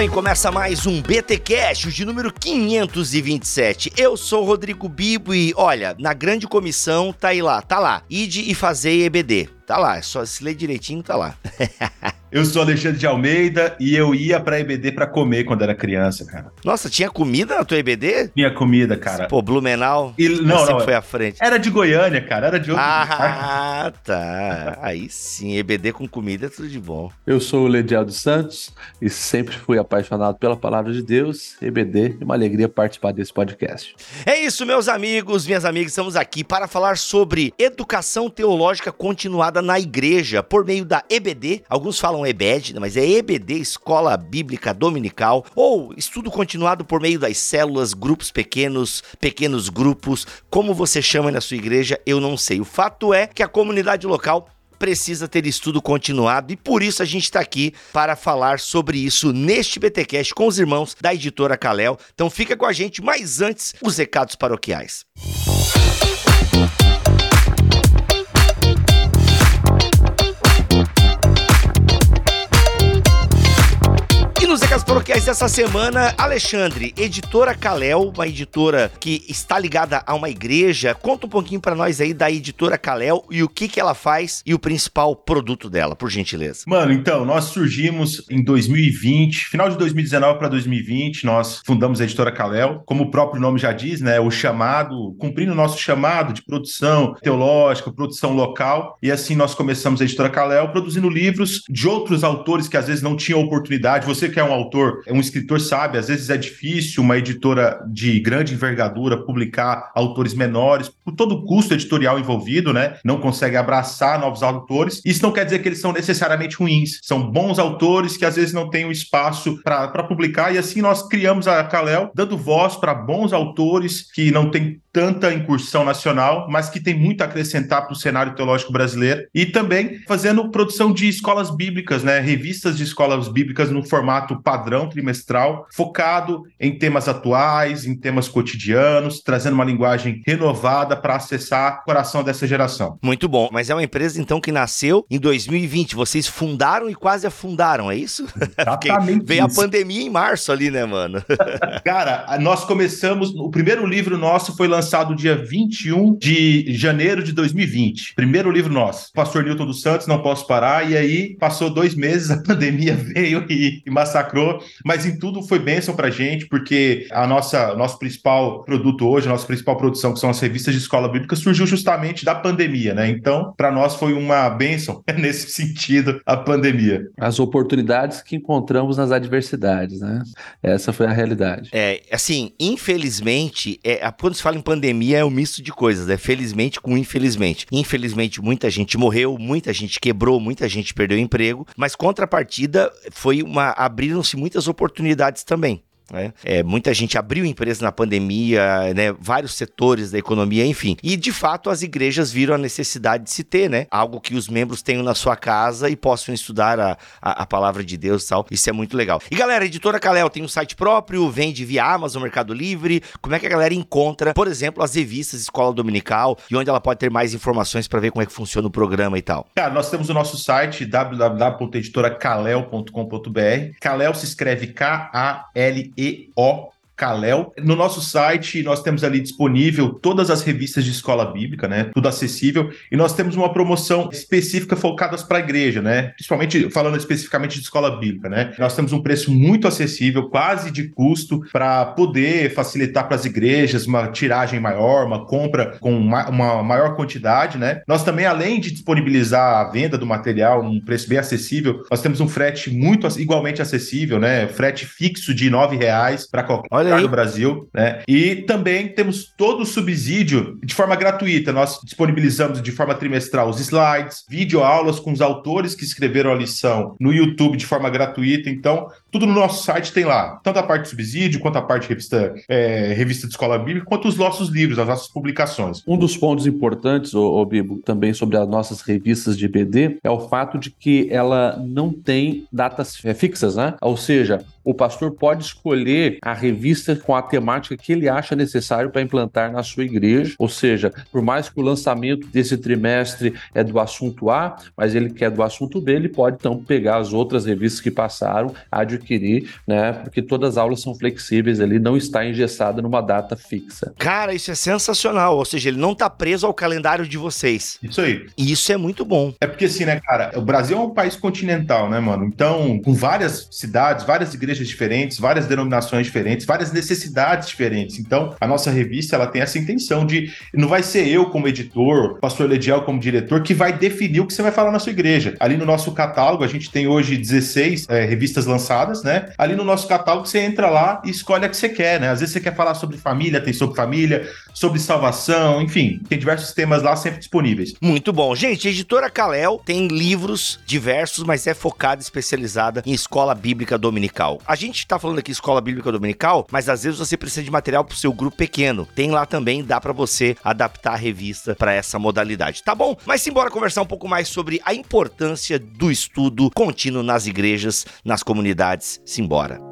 [0.00, 0.08] Bem.
[0.08, 3.92] Começa mais um BT Cash, de número 527.
[3.98, 8.02] Eu sou Rodrigo Bibo e, olha, na grande comissão tá aí lá, tá lá.
[8.08, 9.50] Ide e fazer EBD.
[9.66, 11.36] Tá lá, é só se ler direitinho, tá lá.
[12.32, 16.24] Eu sou Alexandre de Almeida e eu ia pra EBD pra comer quando era criança,
[16.24, 16.52] cara.
[16.64, 18.28] Nossa, tinha comida na tua EBD?
[18.28, 19.26] Tinha comida, cara.
[19.26, 21.38] Pô, Blumenau E, não, sempre não, foi à frente.
[21.40, 24.78] era de Goiânia, cara, era de outro Ah, tá.
[24.80, 27.10] Aí sim, EBD com comida é tudo de bom.
[27.26, 28.72] Eu sou o Lediel dos Santos
[29.02, 31.56] e sempre fui apaixonado pela palavra de Deus.
[31.60, 33.96] EBD, é uma alegria participar desse podcast.
[34.24, 39.80] É isso, meus amigos, minhas amigas, estamos aqui para falar sobre educação teológica continuada na
[39.80, 41.62] igreja por meio da EBD.
[41.68, 47.38] Alguns falam EBED, mas é EBD, Escola Bíblica Dominical, ou estudo continuado por meio das
[47.38, 52.60] células, grupos pequenos, pequenos grupos, como você chama na sua igreja, eu não sei.
[52.60, 54.48] O fato é que a comunidade local
[54.80, 59.30] precisa ter estudo continuado e por isso a gente está aqui para falar sobre isso
[59.30, 61.98] neste BTcast com os irmãos da editora Kalel.
[62.14, 65.04] Então fica com a gente, mas antes, os recados paroquiais.
[66.06, 66.09] E
[75.30, 80.92] dessa semana, Alexandre, editora Kalel, uma editora que está ligada a uma igreja.
[80.92, 84.42] Conta um pouquinho para nós aí da editora Kalel e o que, que ela faz
[84.44, 86.64] e o principal produto dela, por gentileza.
[86.66, 92.32] Mano, então, nós surgimos em 2020, final de 2019 para 2020, nós fundamos a editora
[92.32, 94.18] Kalel, como o próprio nome já diz, né?
[94.18, 100.00] O chamado, cumprindo o nosso chamado de produção teológica, produção local, e assim nós começamos
[100.00, 104.06] a editora Kalel, produzindo livros de outros autores que às vezes não tinham oportunidade.
[104.06, 107.84] Você que é um autor, é um escritor, sabe, às vezes é difícil uma editora
[107.86, 112.96] de grande envergadura publicar autores menores, por todo o custo editorial envolvido, né?
[113.04, 115.00] Não consegue abraçar novos autores.
[115.04, 118.52] Isso não quer dizer que eles são necessariamente ruins, são bons autores que às vezes
[118.52, 122.94] não têm o espaço para publicar, e assim nós criamos a Kalel, dando voz para
[122.94, 127.92] bons autores que não têm tanta incursão nacional, mas que tem muito a acrescentar para
[127.92, 132.18] o cenário teológico brasileiro, e também fazendo produção de escolas bíblicas, né?
[132.18, 135.09] Revistas de escolas bíblicas no formato padrão trimestral,
[135.72, 142.22] focado em temas atuais, em temas cotidianos, trazendo uma linguagem renovada para acessar o coração
[142.22, 142.98] dessa geração.
[143.02, 145.94] Muito bom, mas é uma empresa então que nasceu em 2020.
[145.94, 148.26] Vocês fundaram e quase afundaram, é isso?
[148.58, 149.60] Exatamente veio isso.
[149.60, 151.22] a pandemia em março ali, né, mano?
[151.84, 153.30] Cara, nós começamos.
[153.34, 158.14] O primeiro livro nosso foi lançado dia 21 de janeiro de 2020.
[158.14, 159.12] Primeiro livro nosso.
[159.12, 160.88] Pastor Newton dos Santos, Não Posso Parar.
[160.90, 164.62] E aí passou dois meses, a pandemia veio e, e massacrou.
[164.90, 169.30] Mas em tudo foi bênção pra gente, porque a nossa nosso principal produto hoje, a
[169.30, 173.08] nossa principal produção, que são as revistas de escola bíblica, surgiu justamente da pandemia, né?
[173.08, 177.06] Então, para nós foi uma bênção nesse sentido a pandemia.
[177.20, 180.24] As oportunidades que encontramos nas adversidades, né?
[180.60, 181.70] Essa foi a realidade.
[181.72, 186.08] É, assim, infelizmente, é, a- quando se fala em pandemia é um misto de coisas,
[186.08, 186.16] né?
[186.16, 187.64] Felizmente com infelizmente.
[187.70, 193.70] Infelizmente, muita gente morreu, muita gente quebrou, muita gente perdeu emprego, mas contrapartida foi uma.
[193.76, 194.79] abriram-se muitas oportunidades
[195.44, 195.84] também.
[196.12, 196.32] Né?
[196.44, 199.12] É, muita gente abriu empresa na pandemia, né?
[199.18, 200.96] Vários setores da economia, enfim.
[201.02, 203.86] E de fato as igrejas viram a necessidade de se ter, né?
[203.90, 207.84] Algo que os membros tenham na sua casa e possam estudar a, a, a palavra
[207.84, 208.46] de Deus e tal.
[208.50, 209.20] Isso é muito legal.
[209.30, 213.02] E galera, a editora Kalel tem um site próprio, vende via Amazon, Mercado Livre.
[213.20, 216.80] Como é que a galera encontra, por exemplo, as revistas Escola Dominical e onde ela
[216.80, 219.46] pode ter mais informações para ver como é que funciona o programa e tal?
[219.54, 223.76] Cara, nós temos o nosso site www.editoracalel.com.br.
[223.80, 224.68] Kalel se escreve
[226.00, 226.72] K-A-L-E-O.
[227.00, 227.54] Kalel.
[227.58, 231.84] No nosso site, nós temos ali disponível todas as revistas de escola bíblica, né?
[231.94, 232.70] Tudo acessível.
[232.92, 236.08] E nós temos uma promoção específica focadas para a igreja, né?
[236.14, 238.52] Principalmente falando especificamente de escola bíblica, né?
[238.58, 243.86] Nós temos um preço muito acessível, quase de custo, para poder facilitar para as igrejas
[243.86, 247.80] uma tiragem maior, uma compra com ma- uma maior quantidade, né?
[247.88, 252.20] Nós também, além de disponibilizar a venda do material num preço bem acessível, nós temos
[252.20, 254.48] um frete muito igualmente acessível, né?
[254.48, 258.02] Frete fixo de 9 reais para qualquer Olha lugar do Brasil, né?
[258.08, 261.52] E também temos todo o subsídio de forma gratuita.
[261.52, 266.96] Nós disponibilizamos de forma trimestral os slides, videoaulas com os autores que escreveram a lição
[267.00, 268.50] no YouTube de forma gratuita.
[268.50, 271.82] Então, Tudo no nosso site tem lá, tanto a parte de subsídio, quanto a parte
[271.82, 275.82] de revista, é, revista de escola bíblica, quanto os nossos livros, as nossas publicações.
[275.86, 280.10] Um dos pontos importantes, ô, ô Bibo, também sobre as nossas revistas de BD, é
[280.10, 283.74] o fato de que ela não tem datas fixas, né?
[283.80, 288.90] Ou seja, o pastor pode escolher a revista com a temática que ele acha necessário
[288.90, 290.34] para implantar na sua igreja.
[290.38, 295.10] Ou seja, por mais que o lançamento desse trimestre é do assunto A, mas ele
[295.10, 298.99] quer do assunto B, ele pode então pegar as outras revistas que passaram, adquirir,
[299.66, 299.92] né?
[299.92, 303.92] Porque todas as aulas são flexíveis, ele não está engessado numa data fixa.
[303.98, 305.36] Cara, isso é sensacional.
[305.36, 307.78] Ou seja, ele não está preso ao calendário de vocês.
[307.82, 308.26] Isso aí.
[308.36, 309.32] E isso é muito bom.
[309.40, 312.24] É porque assim, né, cara, o Brasil é um país continental, né, mano?
[312.24, 317.98] Então, com várias cidades, várias igrejas igrejas diferentes, várias denominações diferentes, várias necessidades diferentes.
[317.98, 322.18] Então, a nossa revista ela tem essa intenção de não vai ser eu como editor,
[322.18, 325.34] pastor Lediel como diretor que vai definir o que você vai falar na sua igreja.
[325.38, 329.32] Ali no nosso catálogo, a gente tem hoje 16 é, revistas lançadas, né?
[329.38, 332.08] Ali no nosso catálogo você entra lá e escolhe a que você quer, né?
[332.08, 336.52] Às vezes você quer falar sobre família, tem sobre família, sobre salvação, enfim, tem diversos
[336.52, 337.74] temas lá sempre disponíveis.
[337.80, 338.34] Muito bom.
[338.34, 344.40] Gente, a editora Kalel tem livros diversos, mas é focada, especializada em escola bíblica dominical.
[344.46, 347.84] A gente tá falando aqui escola bíblica dominical, mas às vezes você precisa de material
[347.84, 348.86] pro seu grupo pequeno.
[348.94, 352.96] Tem lá também, dá para você adaptar a revista para essa modalidade, tá bom?
[353.06, 358.22] Mas simbora conversar um pouco mais sobre a importância do estudo contínuo nas igrejas, nas
[358.22, 358.79] comunidades.
[358.80, 359.69] Simbora.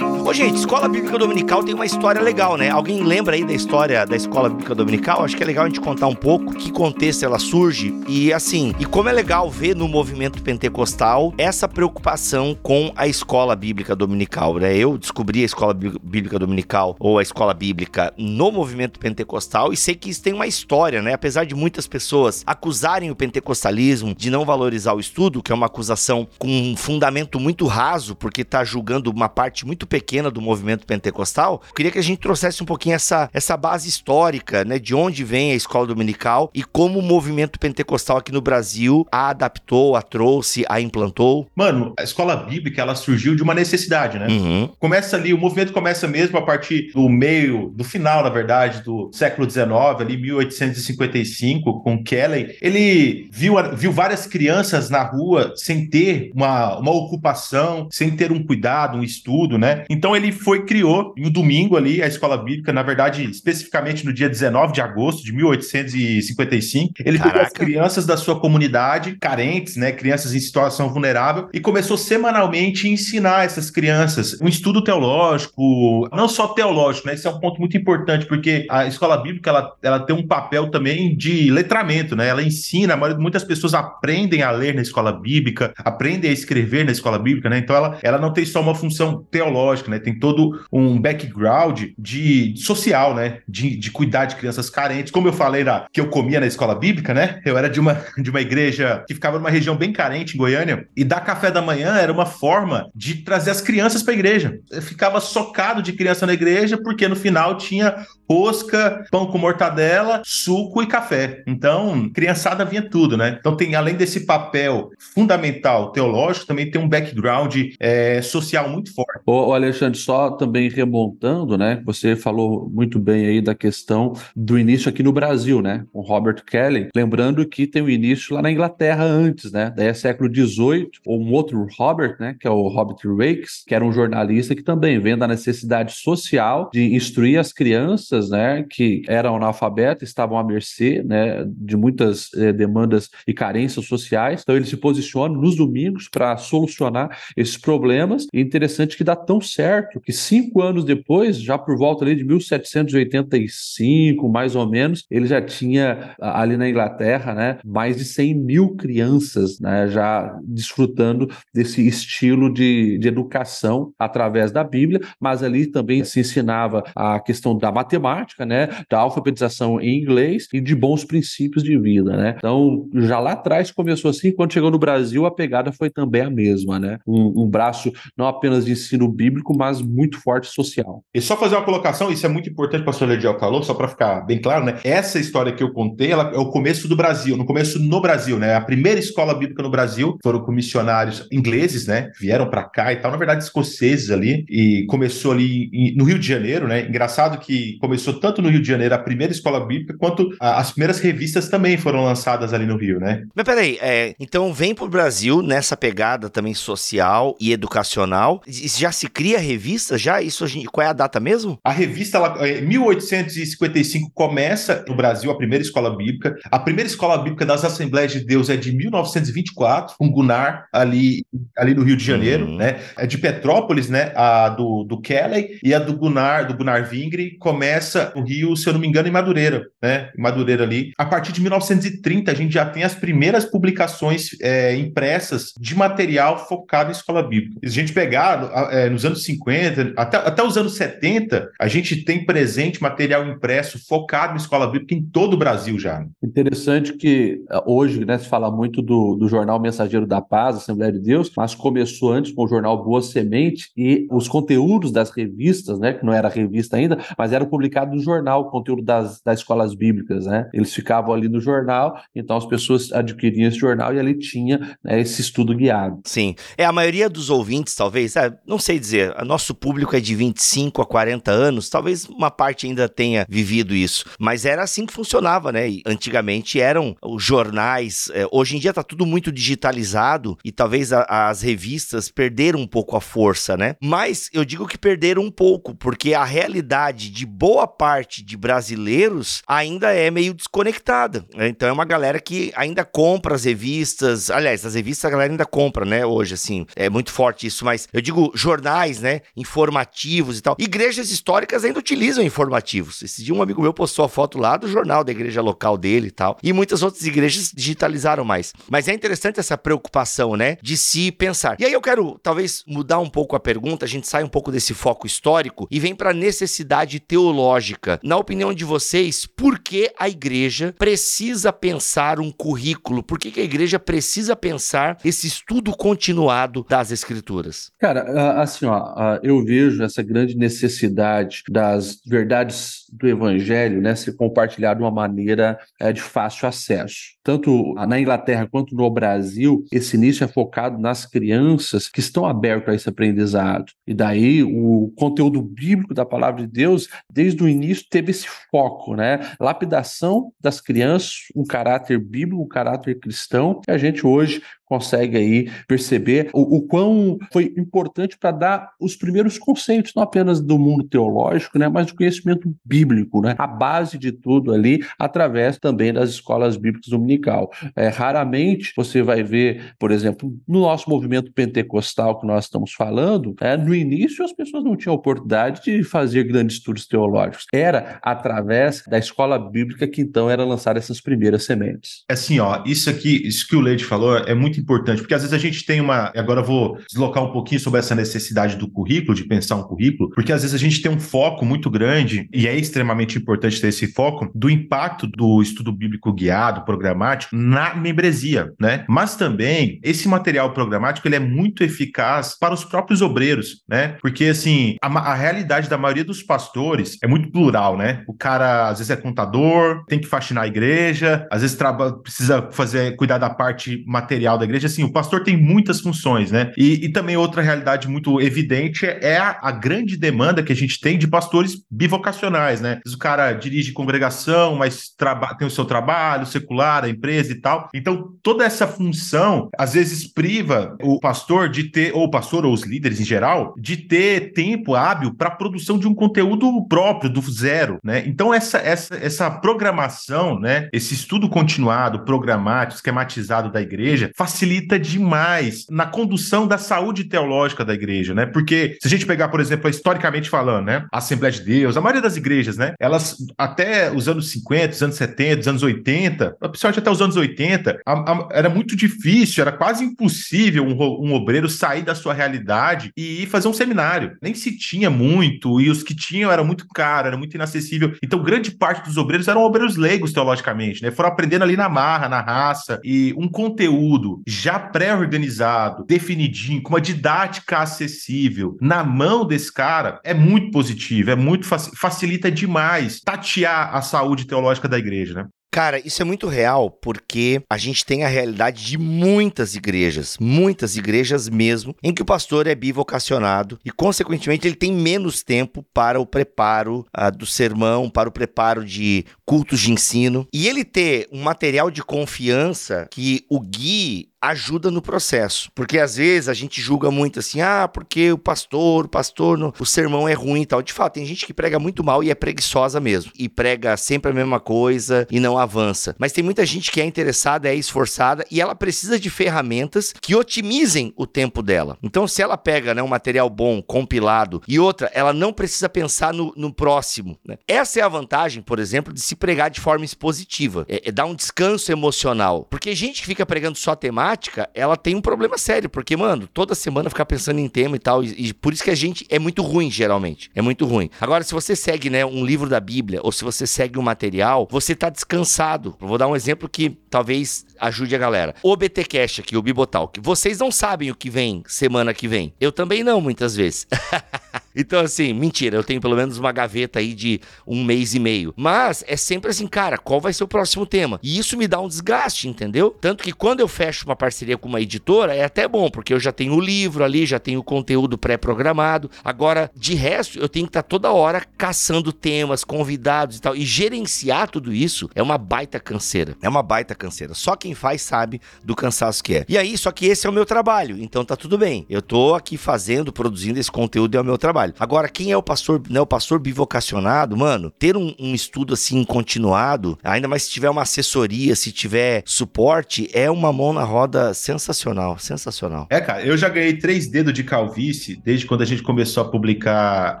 [0.46, 2.70] Gente, escola bíblica dominical tem uma história legal, né?
[2.70, 5.24] Alguém lembra aí da história da escola bíblica dominical?
[5.24, 8.72] Acho que é legal a gente contar um pouco que contexto ela surge e assim,
[8.78, 14.54] e como é legal ver no movimento pentecostal essa preocupação com a escola bíblica dominical,
[14.58, 14.76] né?
[14.76, 19.96] Eu descobri a escola bíblica dominical ou a escola bíblica no movimento pentecostal e sei
[19.96, 21.12] que isso tem uma história, né?
[21.12, 25.66] Apesar de muitas pessoas acusarem o pentecostalismo de não valorizar o estudo, que é uma
[25.66, 30.86] acusação com um fundamento muito raso, porque está julgando uma parte muito pequena do movimento
[30.86, 35.24] pentecostal, queria que a gente trouxesse um pouquinho essa, essa base histórica, né, de onde
[35.24, 40.02] vem a escola dominical e como o movimento pentecostal aqui no Brasil a adaptou, a
[40.02, 41.46] trouxe, a implantou.
[41.54, 44.26] Mano, a escola bíblica, ela surgiu de uma necessidade, né?
[44.28, 44.68] Uhum.
[44.78, 49.10] Começa ali, o movimento começa mesmo a partir do meio, do final, na verdade, do
[49.12, 49.66] século XIX,
[50.00, 52.56] ali 1855, com Kelly.
[52.60, 58.42] Ele viu, viu várias crianças na rua sem ter uma, uma ocupação, sem ter um
[58.42, 59.84] cuidado, um estudo, né?
[59.88, 64.28] Então ele foi, criou, um domingo ali, a escola bíblica, na verdade, especificamente no dia
[64.28, 66.94] 19 de agosto de 1855.
[67.04, 67.32] Ele Caraca.
[67.32, 72.86] pegou as crianças da sua comunidade, carentes, né, crianças em situação vulnerável, e começou semanalmente
[72.86, 77.60] a ensinar essas crianças um estudo teológico, não só teológico, né, esse é um ponto
[77.60, 82.28] muito importante, porque a escola bíblica, ela, ela tem um papel também de letramento, né,
[82.28, 87.18] ela ensina, muitas pessoas aprendem a ler na escola bíblica, aprendem a escrever na escola
[87.18, 91.00] bíblica, né, então ela, ela não tem só uma função teológica, né, tem todo um
[91.00, 93.38] background de social, né?
[93.48, 95.10] De, de cuidar de crianças carentes.
[95.10, 97.40] Como eu falei na, que eu comia na escola bíblica, né?
[97.44, 100.86] Eu era de uma, de uma igreja que ficava numa região bem carente em Goiânia,
[100.96, 104.60] e dar café da manhã era uma forma de trazer as crianças para a igreja.
[104.70, 110.22] Eu ficava socado de criança na igreja, porque no final tinha rosca, pão com mortadela,
[110.24, 111.42] suco e café.
[111.46, 113.36] Então, criançada vinha tudo, né?
[113.38, 119.22] Então, tem além desse papel fundamental teológico, também tem um background é, social muito forte.
[119.26, 121.82] Ô, Alexandre, só também remontando, né?
[121.84, 125.84] Você falou muito bem aí da questão do início aqui no Brasil, né?
[125.92, 126.88] Com Robert Kelly.
[126.94, 129.72] Lembrando que tem o início lá na Inglaterra antes, né?
[129.76, 132.36] Daí é século XVIII, ou um outro Robert, né?
[132.38, 136.70] Que é o Robert Rakes, que era um jornalista que também vendo a necessidade social
[136.72, 138.64] de instruir as crianças, né?
[138.68, 141.44] Que eram analfabetas, estavam à mercê, né?
[141.46, 144.42] De muitas eh, demandas e carências sociais.
[144.42, 148.26] Então ele se posiciona nos domingos para solucionar esses problemas.
[148.32, 152.14] E interessante que dá tão certo certo que cinco anos depois, já por volta ali
[152.14, 158.34] de 1785, mais ou menos, ele já tinha ali na Inglaterra, né, mais de 100
[158.34, 165.66] mil crianças, né, já desfrutando desse estilo de, de educação através da Bíblia, mas ali
[165.66, 168.05] também se ensinava a questão da matemática,
[168.44, 172.34] né, da alfabetização em inglês e de bons princípios de vida, né.
[172.36, 176.30] Então, já lá atrás começou assim, quando chegou no Brasil, a pegada foi também a
[176.30, 181.02] mesma, né, um, um braço não apenas de ensino bíblico, mas muito forte social.
[181.14, 184.20] E só fazer uma colocação, isso é muito importante senhor Ledial Calou, só para ficar
[184.22, 184.78] bem claro, né?
[184.82, 188.38] Essa história que eu contei, ela é o começo do Brasil, no começo no Brasil,
[188.38, 188.54] né?
[188.54, 192.10] A primeira escola bíblica no Brasil foram com missionários ingleses, né?
[192.18, 196.26] Vieram para cá e tal, na verdade escoceses ali, e começou ali no Rio de
[196.26, 196.86] Janeiro, né?
[196.88, 200.70] Engraçado que começou tanto no Rio de Janeiro, a primeira escola bíblica, quanto a, as
[200.70, 203.24] primeiras revistas também foram lançadas ali no Rio, né?
[203.34, 208.42] Mas peraí, é, então vem pro Brasil nessa pegada também social e educacional.
[208.46, 209.98] Já se cria revista?
[209.98, 210.20] Já?
[210.20, 211.58] Isso a gente, qual é a data mesmo?
[211.64, 216.36] A revista, ela, em 1855, começa no Brasil a primeira escola bíblica.
[216.50, 221.24] A primeira escola bíblica das Assembleias de Deus é de 1924, com Gunnar, ali,
[221.56, 222.56] ali no Rio de Janeiro, uhum.
[222.56, 222.80] né?
[222.96, 224.12] É de Petrópolis, né?
[224.14, 228.68] A do, do Kelly e a do Gunnar, do Gunnar Vingre, começa no Rio, se
[228.68, 230.10] eu não me engano, em Madureira, né?
[230.16, 230.92] Em Madureira ali.
[230.98, 236.46] A partir de 1930, a gente já tem as primeiras publicações é, impressas de material
[236.46, 237.60] focado em escola bíblica.
[237.62, 242.04] Se a gente pegar é, nos anos 50, até, até os anos 70, a gente
[242.04, 246.04] tem presente material impresso focado em escola bíblica em todo o Brasil já.
[246.22, 250.92] Interessante que é, hoje né, se fala muito do, do jornal Mensageiro da Paz, Assembleia
[250.92, 255.78] de Deus, mas começou antes com o jornal Boa Semente e os conteúdos das revistas,
[255.78, 259.40] né, que não era revista ainda, mas eram publicados no jornal, o conteúdo das, das
[259.40, 260.48] escolas bíblicas, né?
[260.54, 265.00] Eles ficavam ali no jornal, então as pessoas adquiriam esse jornal e ali tinha né,
[265.00, 266.00] esse estudo guiado.
[266.04, 266.34] Sim.
[266.56, 270.80] É, a maioria dos ouvintes, talvez, é, não sei dizer, nosso público é de 25
[270.80, 275.50] a 40 anos, talvez uma parte ainda tenha vivido isso, mas era assim que funcionava,
[275.52, 275.68] né?
[275.68, 280.92] E antigamente eram os jornais, é, hoje em dia tá tudo muito digitalizado e talvez
[280.92, 283.74] a, as revistas perderam um pouco a força, né?
[283.82, 289.42] Mas eu digo que perderam um pouco, porque a realidade de boa parte de brasileiros
[289.46, 291.24] ainda é meio desconectada.
[291.34, 291.48] Né?
[291.48, 295.46] Então é uma galera que ainda compra as revistas, aliás, as revistas a galera ainda
[295.46, 296.04] compra, né?
[296.04, 299.20] Hoje, assim, é muito forte isso, mas eu digo jornais, né?
[299.36, 300.56] Informativos e tal.
[300.58, 303.02] Igrejas históricas ainda utilizam informativos.
[303.02, 306.08] Esse dia um amigo meu postou a foto lá do jornal da igreja local dele
[306.08, 306.38] e tal.
[306.42, 308.52] E muitas outras igrejas digitalizaram mais.
[308.68, 310.56] Mas é interessante essa preocupação, né?
[310.62, 311.56] De se pensar.
[311.58, 314.50] E aí eu quero, talvez, mudar um pouco a pergunta, a gente sai um pouco
[314.50, 317.55] desse foco histórico e vem para a necessidade teológica.
[318.02, 323.02] Na opinião de vocês, por que a igreja precisa pensar um currículo?
[323.02, 327.70] Por que, que a igreja precisa pensar esse estudo continuado das escrituras?
[327.78, 334.78] Cara, assim, ó, eu vejo essa grande necessidade das verdades do evangelho, né, ser compartilhado
[334.78, 337.16] de uma maneira é, de fácil acesso.
[337.22, 342.72] Tanto na Inglaterra quanto no Brasil, esse início é focado nas crianças que estão abertas
[342.72, 343.72] a esse aprendizado.
[343.86, 348.94] E daí o conteúdo bíblico da palavra de Deus, desde o início, teve esse foco,
[348.94, 349.32] né?
[349.40, 355.50] Lapidação das crianças, um caráter bíblico, um caráter cristão, que a gente hoje consegue aí
[355.66, 360.84] perceber o, o quão foi importante para dar os primeiros conceitos, não apenas do mundo
[360.84, 366.10] teológico, né, mas do conhecimento bíblico, né, a base de tudo ali, através também das
[366.10, 367.50] escolas bíblicas dominical.
[367.74, 373.34] É, raramente você vai ver, por exemplo, no nosso movimento pentecostal que nós estamos falando,
[373.40, 377.46] é, no início as pessoas não tinham oportunidade de fazer grandes estudos teológicos.
[377.52, 382.04] Era através da escola bíblica que então era lançar essas primeiras sementes.
[382.08, 385.22] Assim, ó, isso aqui, isso que o Leite falou é muito muito importante, porque às
[385.22, 386.12] vezes a gente tem uma.
[386.16, 390.10] Agora eu vou deslocar um pouquinho sobre essa necessidade do currículo, de pensar um currículo,
[390.10, 393.68] porque às vezes a gente tem um foco muito grande, e é extremamente importante ter
[393.68, 398.84] esse foco, do impacto do estudo bíblico guiado, programático, na membresia, né?
[398.88, 403.96] Mas também esse material programático ele é muito eficaz para os próprios obreiros, né?
[404.00, 408.02] Porque assim, a, a realidade da maioria dos pastores é muito plural, né?
[408.06, 411.56] O cara às vezes é contador, tem que faxinar a igreja, às vezes
[412.02, 416.52] precisa fazer cuidar da parte material da igreja, assim, o pastor tem muitas funções, né?
[416.56, 420.80] E, e também outra realidade muito evidente é a, a, grande demanda que a gente
[420.80, 422.80] tem de pastores bivocacionais, né?
[422.86, 424.90] O cara dirige congregação, mas
[425.38, 427.68] tem o seu trabalho secular, a empresa e tal.
[427.74, 432.52] Então, toda essa função, às vezes, priva o pastor de ter, ou o pastor ou
[432.52, 437.10] os líderes em geral, de ter tempo hábil para a produção de um conteúdo próprio,
[437.10, 438.04] do zero, né?
[438.06, 440.68] Então, essa, essa, essa programação, né?
[440.72, 447.64] Esse estudo continuado, programático, esquematizado da igreja, faz facilita demais na condução da saúde teológica
[447.64, 448.26] da igreja, né?
[448.26, 450.86] Porque se a gente pegar, por exemplo, historicamente falando, né?
[450.92, 452.74] A Assembleia de Deus, a maioria das igrejas, né?
[452.78, 457.16] Elas, até os anos 50, os anos 70, os anos 80, principalmente até os anos
[457.16, 462.12] 80, a, a, era muito difícil, era quase impossível um, um obreiro sair da sua
[462.12, 464.18] realidade e ir fazer um seminário.
[464.20, 467.94] Nem se tinha muito, e os que tinham era muito caro, era muito inacessível.
[468.04, 470.90] Então, grande parte dos obreiros eram obreiros leigos teologicamente, né?
[470.90, 476.80] Foram aprendendo ali na marra, na raça, e um conteúdo já pré-organizado, definidinho, com uma
[476.80, 483.80] didática acessível, na mão desse cara, é muito positivo, é muito facilita demais tatear a
[483.80, 485.28] saúde teológica da igreja, né?
[485.56, 490.76] Cara, isso é muito real porque a gente tem a realidade de muitas igrejas, muitas
[490.76, 495.98] igrejas mesmo, em que o pastor é bivocacionado e, consequentemente, ele tem menos tempo para
[495.98, 500.28] o preparo uh, do sermão, para o preparo de cultos de ensino.
[500.30, 505.50] E ele ter um material de confiança que o guie ajuda no processo.
[505.54, 509.52] Porque às vezes a gente julga muito assim, ah, porque o pastor, o pastor, no,
[509.58, 510.62] o sermão é ruim e tal.
[510.62, 513.12] De fato, tem gente que prega muito mal e é preguiçosa mesmo.
[513.18, 515.94] E prega sempre a mesma coisa e não avança.
[515.98, 520.14] Mas tem muita gente que é interessada, é esforçada e ela precisa de ferramentas que
[520.14, 521.78] otimizem o tempo dela.
[521.82, 526.12] Então, se ela pega né, um material bom, compilado, e outra, ela não precisa pensar
[526.12, 527.18] no, no próximo.
[527.26, 527.38] Né?
[527.46, 530.64] Essa é a vantagem, por exemplo, de se pregar de forma expositiva.
[530.68, 532.46] É, é dar um descanso emocional.
[532.50, 536.26] Porque gente que fica pregando só temática, prática, ela tem um problema sério, porque, mano,
[536.26, 539.06] toda semana ficar pensando em tema e tal, e, e, por isso que a gente
[539.10, 540.30] é muito ruim, geralmente.
[540.34, 540.90] É muito ruim.
[541.00, 544.48] Agora, se você segue, né, um livro da Bíblia, ou se você segue um material,
[544.50, 545.76] você tá descansado.
[545.80, 548.34] Eu vou dar um exemplo que talvez ajude a galera.
[548.42, 550.00] O BTcast aqui, o Bibotalk.
[550.00, 552.32] Vocês não sabem o que vem semana que vem.
[552.40, 553.66] Eu também não, muitas vezes.
[554.56, 558.32] Então, assim, mentira, eu tenho pelo menos uma gaveta aí de um mês e meio.
[558.34, 560.98] Mas é sempre assim, cara, qual vai ser o próximo tema?
[561.02, 562.74] E isso me dá um desgaste, entendeu?
[562.80, 566.00] Tanto que quando eu fecho uma parceria com uma editora, é até bom, porque eu
[566.00, 568.90] já tenho o livro ali, já tenho o conteúdo pré-programado.
[569.04, 573.36] Agora, de resto, eu tenho que estar toda hora caçando temas, convidados e tal.
[573.36, 576.16] E gerenciar tudo isso é uma baita canseira.
[576.22, 577.12] É uma baita canseira.
[577.12, 579.24] Só quem faz sabe do cansaço que é.
[579.28, 581.64] E aí, só que esse é o meu trabalho, então tá tudo bem.
[581.70, 584.52] Eu tô aqui fazendo, produzindo esse conteúdo é o meu trabalho.
[584.58, 588.82] Agora, quem é o pastor, né, o pastor bivocacionado, mano, ter um, um estudo assim
[588.82, 594.12] continuado, ainda mais se tiver uma assessoria, se tiver suporte, é uma mão na roda
[594.12, 595.68] sensacional, sensacional.
[595.70, 599.08] É, cara, eu já ganhei três dedos de calvície desde quando a gente começou a
[599.08, 600.00] publicar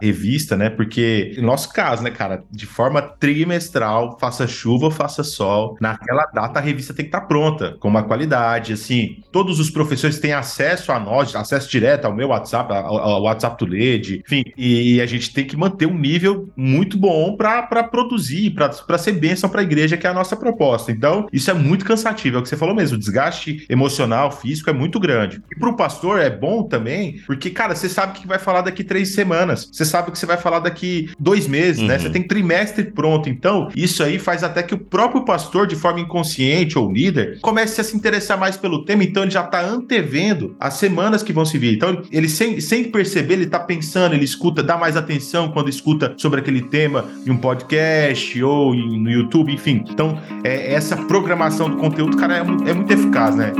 [0.00, 0.70] revista, né?
[0.70, 6.58] Porque, no nosso caso, né, cara, de forma trimestral, faça chuva, faça sol, naquela data
[6.58, 10.32] a revista tem que estar tá pronta, com uma qualidade, assim, todos os professores têm
[10.32, 15.06] acesso a nós, acesso direto ao meu WhatsApp, ao, WhatsApp do LED, enfim, e a
[15.06, 19.64] gente tem que manter um nível muito bom para produzir, para ser bênção para a
[19.64, 20.92] igreja, que é a nossa proposta.
[20.92, 24.70] Então, isso é muito cansativo, é o que você falou mesmo, o desgaste emocional, físico
[24.70, 25.42] é muito grande.
[25.50, 28.84] E para o pastor é bom também, porque, cara, você sabe que vai falar daqui
[28.84, 31.88] três semanas, você sabe que você vai falar daqui dois meses, uhum.
[31.88, 31.98] né?
[31.98, 32.12] Você uhum.
[32.12, 33.28] tem trimestre pronto.
[33.28, 37.80] Então, isso aí faz até que o próprio pastor, de forma inconsciente ou líder, comece
[37.80, 41.44] a se interessar mais pelo tema, então ele já está antevendo as semanas que vão
[41.44, 41.74] se vir.
[41.74, 46.14] Então, ele sem, sem perceber, ele está pensando, ele escuta, dá mais atenção quando escuta
[46.16, 49.84] sobre aquele tema em um podcast ou no YouTube, enfim.
[49.88, 53.52] Então, é, essa programação do conteúdo, cara, é, é muito eficaz, né?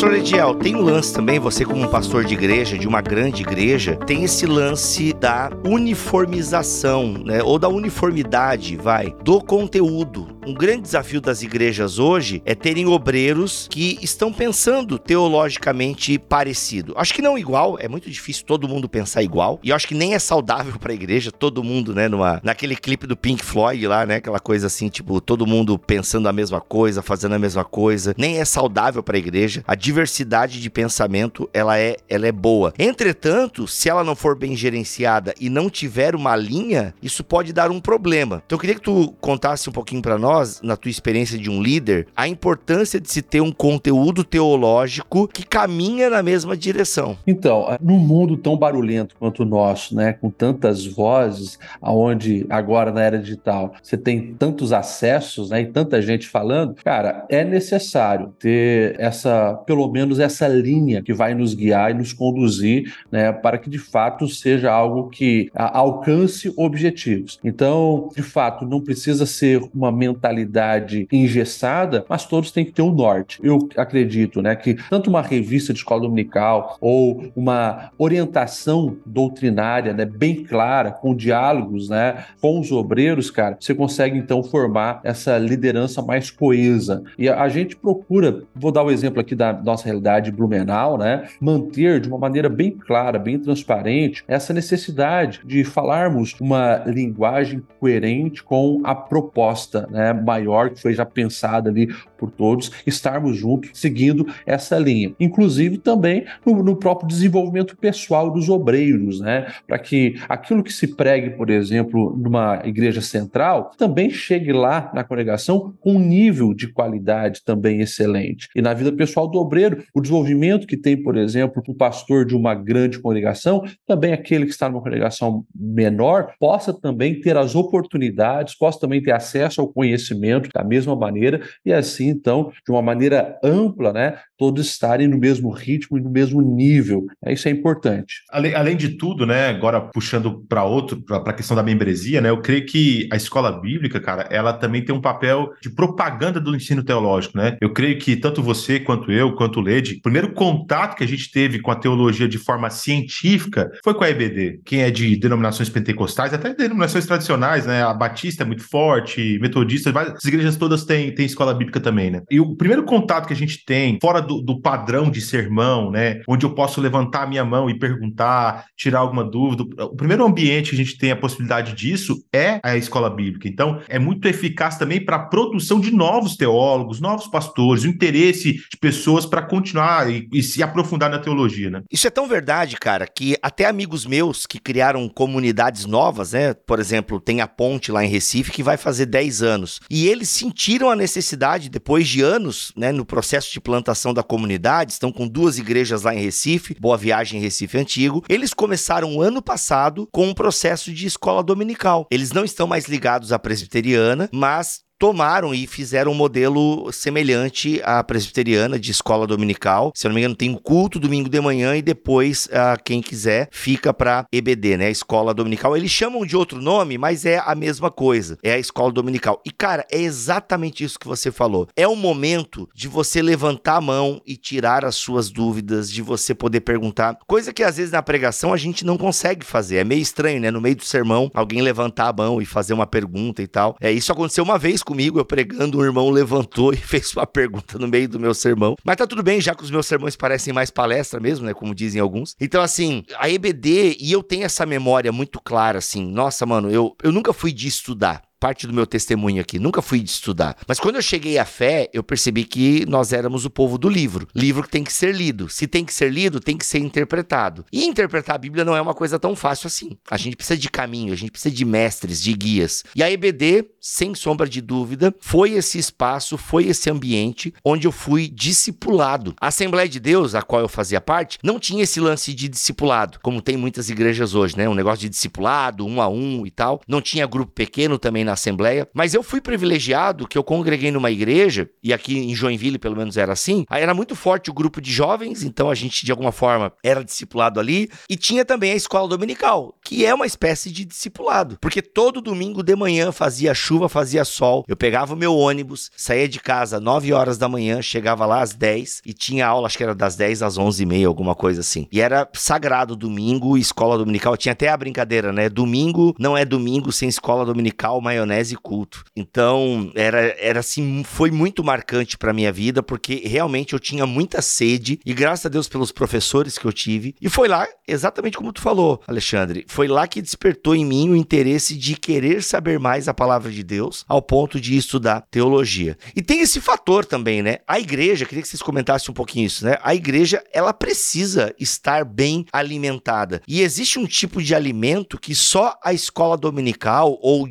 [0.00, 3.42] Pastor Ediel, tem um lance também, você como um pastor de igreja, de uma grande
[3.42, 7.42] igreja, tem esse lance da uniformização, né?
[7.42, 10.40] Ou da uniformidade, vai, do conteúdo.
[10.46, 16.94] Um grande desafio das igrejas hoje é terem obreiros que estão pensando teologicamente parecido.
[16.96, 19.60] Acho que não igual, é muito difícil todo mundo pensar igual.
[19.62, 23.06] E acho que nem é saudável para a igreja todo mundo, né, numa naquele clipe
[23.06, 27.02] do Pink Floyd lá, né, aquela coisa assim, tipo, todo mundo pensando a mesma coisa,
[27.02, 28.14] fazendo a mesma coisa.
[28.16, 29.62] Nem é saudável para a igreja.
[29.66, 32.72] A diversidade de pensamento, ela é, ela é boa.
[32.78, 37.72] Entretanto, se ela não for bem gerenciada e não tiver uma linha, isso pode dar
[37.72, 38.40] um problema.
[38.46, 41.60] Então eu queria que tu contasse um pouquinho para nós, na tua experiência de um
[41.60, 47.18] líder, a importância de se ter um conteúdo teológico que caminha na mesma direção.
[47.26, 53.02] Então, num mundo tão barulhento quanto o nosso, né, com tantas vozes, aonde agora na
[53.02, 58.94] era digital você tem tantos acessos, né, e tanta gente falando, cara, é necessário ter
[59.00, 63.56] essa pelo pelo menos essa linha que vai nos guiar e nos conduzir né, para
[63.56, 67.38] que de fato seja algo que alcance objetivos.
[67.42, 72.92] Então, de fato, não precisa ser uma mentalidade engessada, mas todos têm que ter um
[72.92, 73.40] norte.
[73.42, 80.04] Eu acredito né, que tanto uma revista de escola dominical ou uma orientação doutrinária né,
[80.04, 86.02] bem clara, com diálogos né, com os obreiros, cara, você consegue então formar essa liderança
[86.02, 87.02] mais coesa.
[87.18, 91.28] E a, gente procura, vou dar o um exemplo aqui da nossa realidade blumenau, né,
[91.40, 98.42] manter de uma maneira bem clara, bem transparente, essa necessidade de falarmos uma linguagem coerente
[98.42, 104.26] com a proposta né, maior que foi já pensada ali por todos, estarmos juntos, seguindo
[104.44, 105.14] essa linha.
[105.18, 109.46] Inclusive também no, no próprio desenvolvimento pessoal dos obreiros, né?
[109.66, 115.02] Para que aquilo que se pregue, por exemplo, numa igreja central, também chegue lá na
[115.02, 118.48] congregação com um nível de qualidade também excelente.
[118.54, 119.59] E na vida pessoal do obreiro,
[119.94, 124.52] o desenvolvimento que tem, por exemplo, o pastor de uma grande congregação, também aquele que
[124.52, 130.48] está numa congregação menor, possa também ter as oportunidades, possa também ter acesso ao conhecimento
[130.52, 135.50] da mesma maneira, e assim, então, de uma maneira ampla, né, todos estarem no mesmo
[135.50, 137.06] ritmo e no mesmo nível.
[137.24, 138.22] É, isso é importante.
[138.30, 142.30] Além, além de tudo, né, agora puxando para outro, para a questão da membresia, né,
[142.30, 146.54] eu creio que a escola bíblica, cara, ela também tem um papel de propaganda do
[146.54, 147.56] ensino teológico, né?
[147.60, 151.30] Eu creio que tanto você quanto eu, quanto Lede, o primeiro contato que a gente
[151.30, 154.60] teve com a teologia de forma científica foi com a EBD.
[154.66, 157.82] Quem é de denominações pentecostais, até denominações tradicionais, né?
[157.82, 162.20] A Batista é muito forte, Metodista, as igrejas todas têm, têm escola bíblica também, né?
[162.30, 166.20] E o primeiro contato que a gente tem, fora do, do padrão de sermão, né?
[166.28, 169.64] Onde eu posso levantar a minha mão e perguntar, tirar alguma dúvida.
[169.86, 173.48] O primeiro ambiente que a gente tem a possibilidade disso é a escola bíblica.
[173.48, 178.52] Então, é muito eficaz também para a produção de novos teólogos, novos pastores, o interesse
[178.52, 181.82] de pessoas para continuar e, e, se aprofundar na teologia, né?
[181.90, 186.52] Isso é tão verdade, cara, que até amigos meus que criaram comunidades novas, né?
[186.54, 189.80] Por exemplo, tem a Ponte lá em Recife que vai fazer 10 anos.
[189.88, 194.92] E eles sentiram a necessidade, depois de anos, né, no processo de plantação da comunidade,
[194.92, 198.24] estão com duas igrejas lá em Recife, Boa Viagem em Recife Antigo.
[198.28, 202.06] Eles começaram ano passado com um processo de escola dominical.
[202.10, 208.04] Eles não estão mais ligados à presbiteriana, mas tomaram e fizeram um modelo semelhante à
[208.04, 209.92] presbiteriana de escola dominical.
[209.94, 213.00] Se eu não me engano, tem um culto domingo de manhã e depois, uh, quem
[213.00, 214.90] quiser, fica para EBD, né?
[214.90, 215.74] Escola dominical.
[215.74, 218.36] Eles chamam de outro nome, mas é a mesma coisa.
[218.42, 219.40] É a escola dominical.
[219.42, 221.66] E, cara, é exatamente isso que você falou.
[221.74, 226.34] É o momento de você levantar a mão e tirar as suas dúvidas, de você
[226.34, 227.16] poder perguntar.
[227.26, 229.76] Coisa que às vezes na pregação a gente não consegue fazer.
[229.76, 230.50] É meio estranho, né?
[230.50, 233.78] No meio do sermão, alguém levantar a mão e fazer uma pergunta e tal.
[233.80, 237.78] É, isso aconteceu uma vez comigo, eu pregando, um irmão levantou e fez uma pergunta
[237.78, 238.74] no meio do meu sermão.
[238.84, 241.54] Mas tá tudo bem, já que os meus sermões parecem mais palestra mesmo, né?
[241.54, 242.34] Como dizem alguns.
[242.40, 246.96] Então, assim, a EBD, e eu tenho essa memória muito clara, assim, nossa, mano, eu,
[247.02, 249.58] eu nunca fui de estudar parte do meu testemunho aqui.
[249.58, 250.56] Nunca fui estudar.
[250.66, 254.26] Mas quando eu cheguei à fé, eu percebi que nós éramos o povo do livro.
[254.34, 255.48] Livro que tem que ser lido.
[255.50, 257.64] Se tem que ser lido, tem que ser interpretado.
[257.70, 259.98] E interpretar a Bíblia não é uma coisa tão fácil assim.
[260.10, 262.82] A gente precisa de caminho, a gente precisa de mestres, de guias.
[262.96, 267.92] E a EBD, sem sombra de dúvida, foi esse espaço, foi esse ambiente onde eu
[267.92, 269.34] fui discipulado.
[269.40, 273.18] A Assembleia de Deus, a qual eu fazia parte, não tinha esse lance de discipulado,
[273.22, 274.68] como tem muitas igrejas hoje, né?
[274.68, 276.80] Um negócio de discipulado, um a um e tal.
[276.88, 281.10] Não tinha grupo pequeno também na Assembleia, mas eu fui privilegiado que eu congreguei numa
[281.10, 284.80] igreja, e aqui em Joinville pelo menos era assim, aí era muito forte o grupo
[284.80, 288.76] de jovens, então a gente de alguma forma era discipulado ali, e tinha também a
[288.76, 293.88] escola dominical, que é uma espécie de discipulado, porque todo domingo de manhã fazia chuva,
[293.88, 297.82] fazia sol, eu pegava o meu ônibus, saía de casa às 9 horas da manhã,
[297.82, 300.86] chegava lá às 10 e tinha aula, acho que era das 10 às 11 e
[300.86, 301.86] meia, alguma coisa assim.
[301.90, 305.48] E era sagrado domingo, escola dominical, tinha até a brincadeira, né?
[305.48, 309.04] Domingo não é domingo sem escola dominical, maionese culto.
[309.16, 314.42] Então, era, era assim, foi muito marcante para minha vida, porque realmente eu tinha muita
[314.42, 318.52] sede, e graças a Deus pelos professores que eu tive, e foi lá, exatamente como
[318.52, 323.08] tu falou, Alexandre, foi lá que despertou em mim o interesse de querer saber mais
[323.08, 325.96] a palavra de Deus, ao ponto de estudar teologia.
[326.14, 327.58] E tem esse fator também, né?
[327.66, 329.76] A igreja, queria que vocês comentassem um pouquinho isso, né?
[329.82, 333.40] A igreja, ela precisa estar bem alimentada.
[333.46, 337.48] E existe um tipo de alimento que só a escola dominical ou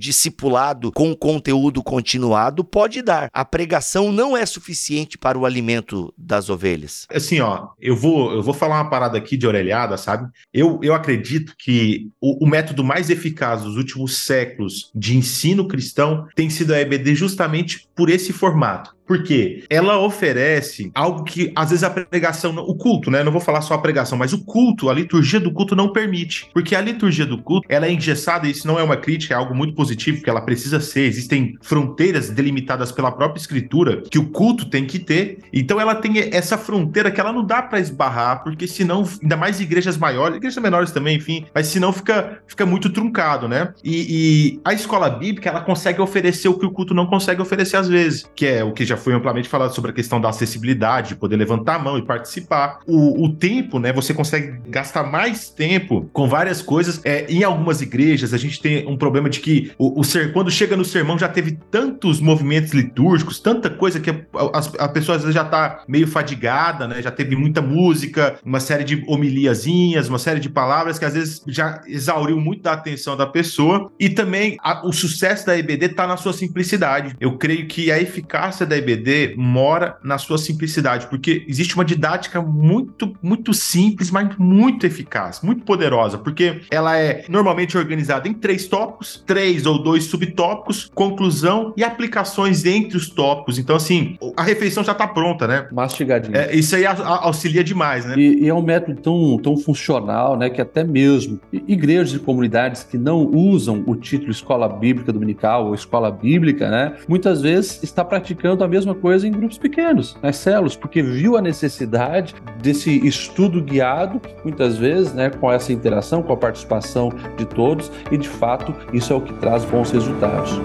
[0.93, 3.30] com conteúdo continuado pode dar.
[3.34, 7.06] A pregação não é suficiente para o alimento das ovelhas.
[7.12, 10.30] Assim, ó, eu vou, eu vou falar uma parada aqui de orelhada, sabe?
[10.54, 16.28] Eu, eu acredito que o, o método mais eficaz dos últimos séculos de ensino cristão
[16.36, 18.99] tem sido a EBD justamente por esse formato.
[19.10, 23.24] Porque ela oferece algo que às vezes a pregação, o culto, né?
[23.24, 26.48] Não vou falar só a pregação, mas o culto, a liturgia do culto não permite.
[26.54, 29.38] Porque a liturgia do culto, ela é engessada, e isso não é uma crítica, é
[29.38, 31.08] algo muito positivo, que ela precisa ser.
[31.08, 35.39] Existem fronteiras delimitadas pela própria escritura que o culto tem que ter.
[35.52, 39.60] Então ela tem essa fronteira que ela não dá para esbarrar, porque senão, ainda mais
[39.60, 43.74] igrejas maiores, igrejas menores também, enfim, mas senão fica, fica muito truncado, né?
[43.84, 47.78] E, e a escola bíblica, ela consegue oferecer o que o culto não consegue oferecer
[47.78, 51.10] às vezes, que é o que já foi amplamente falado sobre a questão da acessibilidade,
[51.10, 52.80] de poder levantar a mão e participar.
[52.86, 53.92] O, o tempo, né?
[53.94, 57.02] Você consegue gastar mais tempo com várias coisas.
[57.04, 60.52] É, em algumas igrejas, a gente tem um problema de que o, o ser, quando
[60.52, 65.16] chega no sermão já teve tantos movimentos litúrgicos, tanta coisa que a, a, a pessoa
[65.16, 67.02] às vezes já tá meio fadigada, né?
[67.02, 71.42] Já teve muita música, uma série de homiliazinhas, uma série de palavras que às vezes
[71.48, 73.92] já exauriu muito da atenção da pessoa.
[74.00, 77.16] E também a, o sucesso da EBD está na sua simplicidade.
[77.20, 78.88] Eu creio que a eficácia da EBD
[79.38, 85.63] mora na sua simplicidade, porque existe uma didática muito, muito simples, mas muito eficaz, muito
[85.63, 91.84] poderosa, porque ela é normalmente organizada em três tópicos, três ou dois subtópicos, conclusão e
[91.84, 93.58] aplicações entre os tópicos.
[93.58, 95.67] Então, assim, a refeição já está pronta, né?
[95.71, 96.36] Mastigadinho.
[96.36, 98.15] É, isso aí auxilia demais, né?
[98.17, 102.84] E, e, é um método tão, tão funcional, né, que até mesmo igrejas e comunidades
[102.84, 108.04] que não usam o título escola bíblica dominical ou escola bíblica, né, muitas vezes está
[108.04, 113.62] praticando a mesma coisa em grupos pequenos, nas células, porque viu a necessidade desse estudo
[113.62, 118.74] guiado, muitas vezes, né, com essa interação, com a participação de todos, e de fato
[118.94, 120.60] isso é o que traz bons resultados.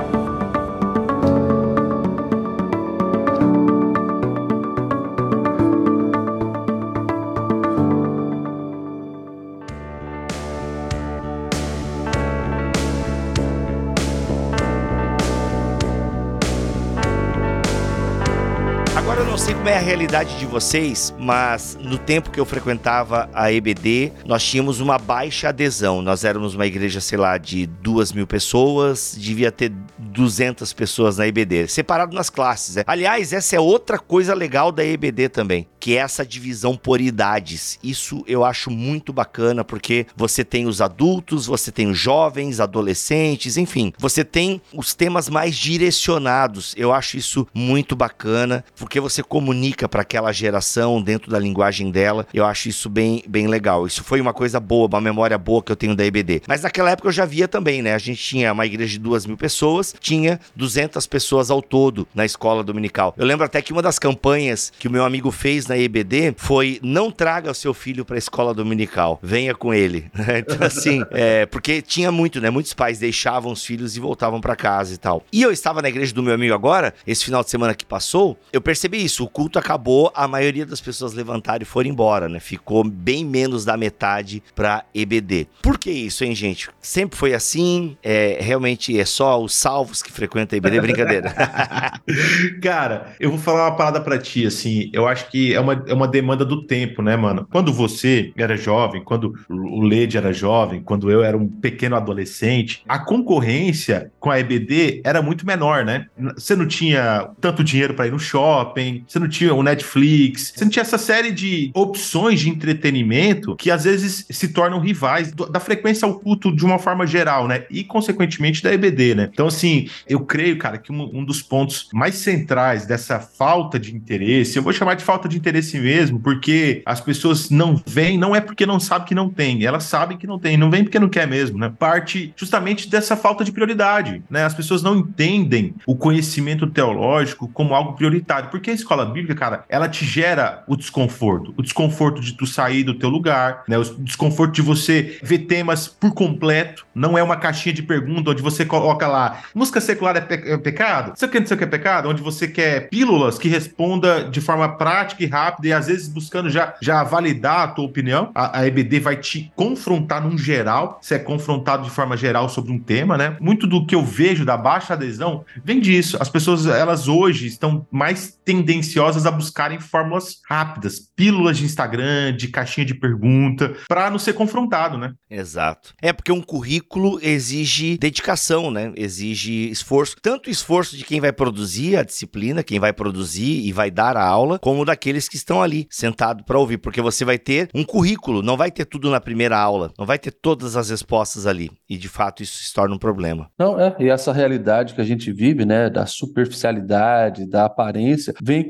[19.85, 25.51] Realidade de vocês, mas no tempo que eu frequentava a EBD, nós tínhamos uma baixa
[25.51, 26.01] adesão.
[26.01, 31.27] Nós éramos uma igreja, sei lá, de duas mil pessoas, devia ter 200 pessoas na
[31.27, 32.77] EBD, separado nas classes.
[32.77, 32.85] Né?
[32.87, 37.79] Aliás, essa é outra coisa legal da EBD também, que é essa divisão por idades.
[37.83, 43.59] Isso eu acho muito bacana, porque você tem os adultos, você tem os jovens, adolescentes,
[43.59, 46.75] enfim, você tem os temas mais direcionados.
[46.75, 51.91] Eu acho isso muito bacana, porque você comunica comunica para aquela geração dentro da linguagem
[51.91, 52.27] dela.
[52.33, 53.87] Eu acho isso bem, bem legal.
[53.87, 56.43] Isso foi uma coisa boa, uma memória boa que eu tenho da EBD.
[56.47, 57.95] Mas naquela época eu já via também, né?
[57.95, 62.25] A gente tinha uma igreja de duas mil pessoas, tinha 200 pessoas ao todo na
[62.25, 63.15] escola dominical.
[63.17, 66.79] Eu lembro até que uma das campanhas que o meu amigo fez na EBD foi
[66.83, 70.11] não traga o seu filho para a escola dominical, venha com ele.
[70.39, 72.51] então assim, é, porque tinha muito, né?
[72.51, 75.25] Muitos pais deixavam os filhos e voltavam para casa e tal.
[75.33, 78.39] E eu estava na igreja do meu amigo agora, esse final de semana que passou,
[78.53, 79.25] eu percebi isso.
[79.25, 82.39] O culto acabou, a maioria das pessoas levantaram e foram embora, né?
[82.39, 85.49] Ficou bem menos da metade para EBD.
[85.63, 86.69] Por que isso, hein, gente?
[86.83, 87.97] Sempre foi assim?
[88.03, 90.81] É, realmente é só os salvos que frequentam a EBD?
[90.83, 91.35] Brincadeira.
[92.61, 95.95] Cara, eu vou falar uma parada para ti, assim, eu acho que é uma, é
[95.95, 97.49] uma demanda do tempo, né, mano?
[97.51, 102.83] Quando você era jovem, quando o Led era jovem, quando eu era um pequeno adolescente,
[102.87, 106.07] a concorrência com a EBD era muito menor, né?
[106.35, 110.65] Você não tinha tanto dinheiro para ir no shopping, você não tinha o Netflix, você
[110.65, 115.61] não tinha essa série de opções de entretenimento que às vezes se tornam rivais da
[115.61, 117.65] frequência ao culto de uma forma geral, né?
[117.71, 119.31] E, consequentemente, da EBD, né?
[119.33, 123.95] Então, assim, eu creio, cara, que um, um dos pontos mais centrais dessa falta de
[123.95, 128.35] interesse, eu vou chamar de falta de interesse mesmo, porque as pessoas não vêm, não
[128.35, 130.99] é porque não sabem que não tem, elas sabem que não tem, não vem porque
[130.99, 131.73] não quer mesmo, né?
[131.79, 134.45] Parte justamente dessa falta de prioridade, né?
[134.45, 139.65] As pessoas não entendem o conhecimento teológico como algo prioritário, porque a escola bíblica cara,
[139.69, 141.55] ela te gera o desconforto.
[141.57, 143.79] O desconforto de tu sair do teu lugar, né?
[143.79, 146.87] O desconforto de você ver temas por completo.
[146.95, 150.57] Não é uma caixinha de pergunta onde você coloca lá, música secular é, pe é
[150.59, 151.13] pecado?
[151.17, 152.09] Você quer dizer que é pecado?
[152.09, 156.51] Onde você quer pílulas que responda de forma prática e rápida e às vezes buscando
[156.51, 158.31] já, já validar a tua opinião.
[158.35, 162.73] A, a EBD vai te confrontar num geral, você é confrontado de forma geral sobre
[162.73, 163.37] um tema, né?
[163.41, 166.17] Muito do que eu vejo da baixa adesão vem disso.
[166.21, 172.49] As pessoas, elas hoje estão mais tendenciosas a buscarem fórmulas rápidas, pílulas de Instagram, de
[172.49, 175.13] caixinha de pergunta, para não ser confrontado, né?
[175.31, 175.93] Exato.
[176.01, 178.93] É porque um currículo exige dedicação, né?
[178.97, 183.91] Exige esforço, tanto esforço de quem vai produzir a disciplina, quem vai produzir e vai
[183.91, 187.69] dar a aula, como daqueles que estão ali sentado para ouvir, porque você vai ter
[187.75, 191.47] um currículo, não vai ter tudo na primeira aula, não vai ter todas as respostas
[191.47, 193.51] ali, e de fato isso se torna um problema.
[193.59, 198.55] Não, é, e essa realidade que a gente vive, né, da superficialidade, da aparência, vem
[198.55, 198.69] vem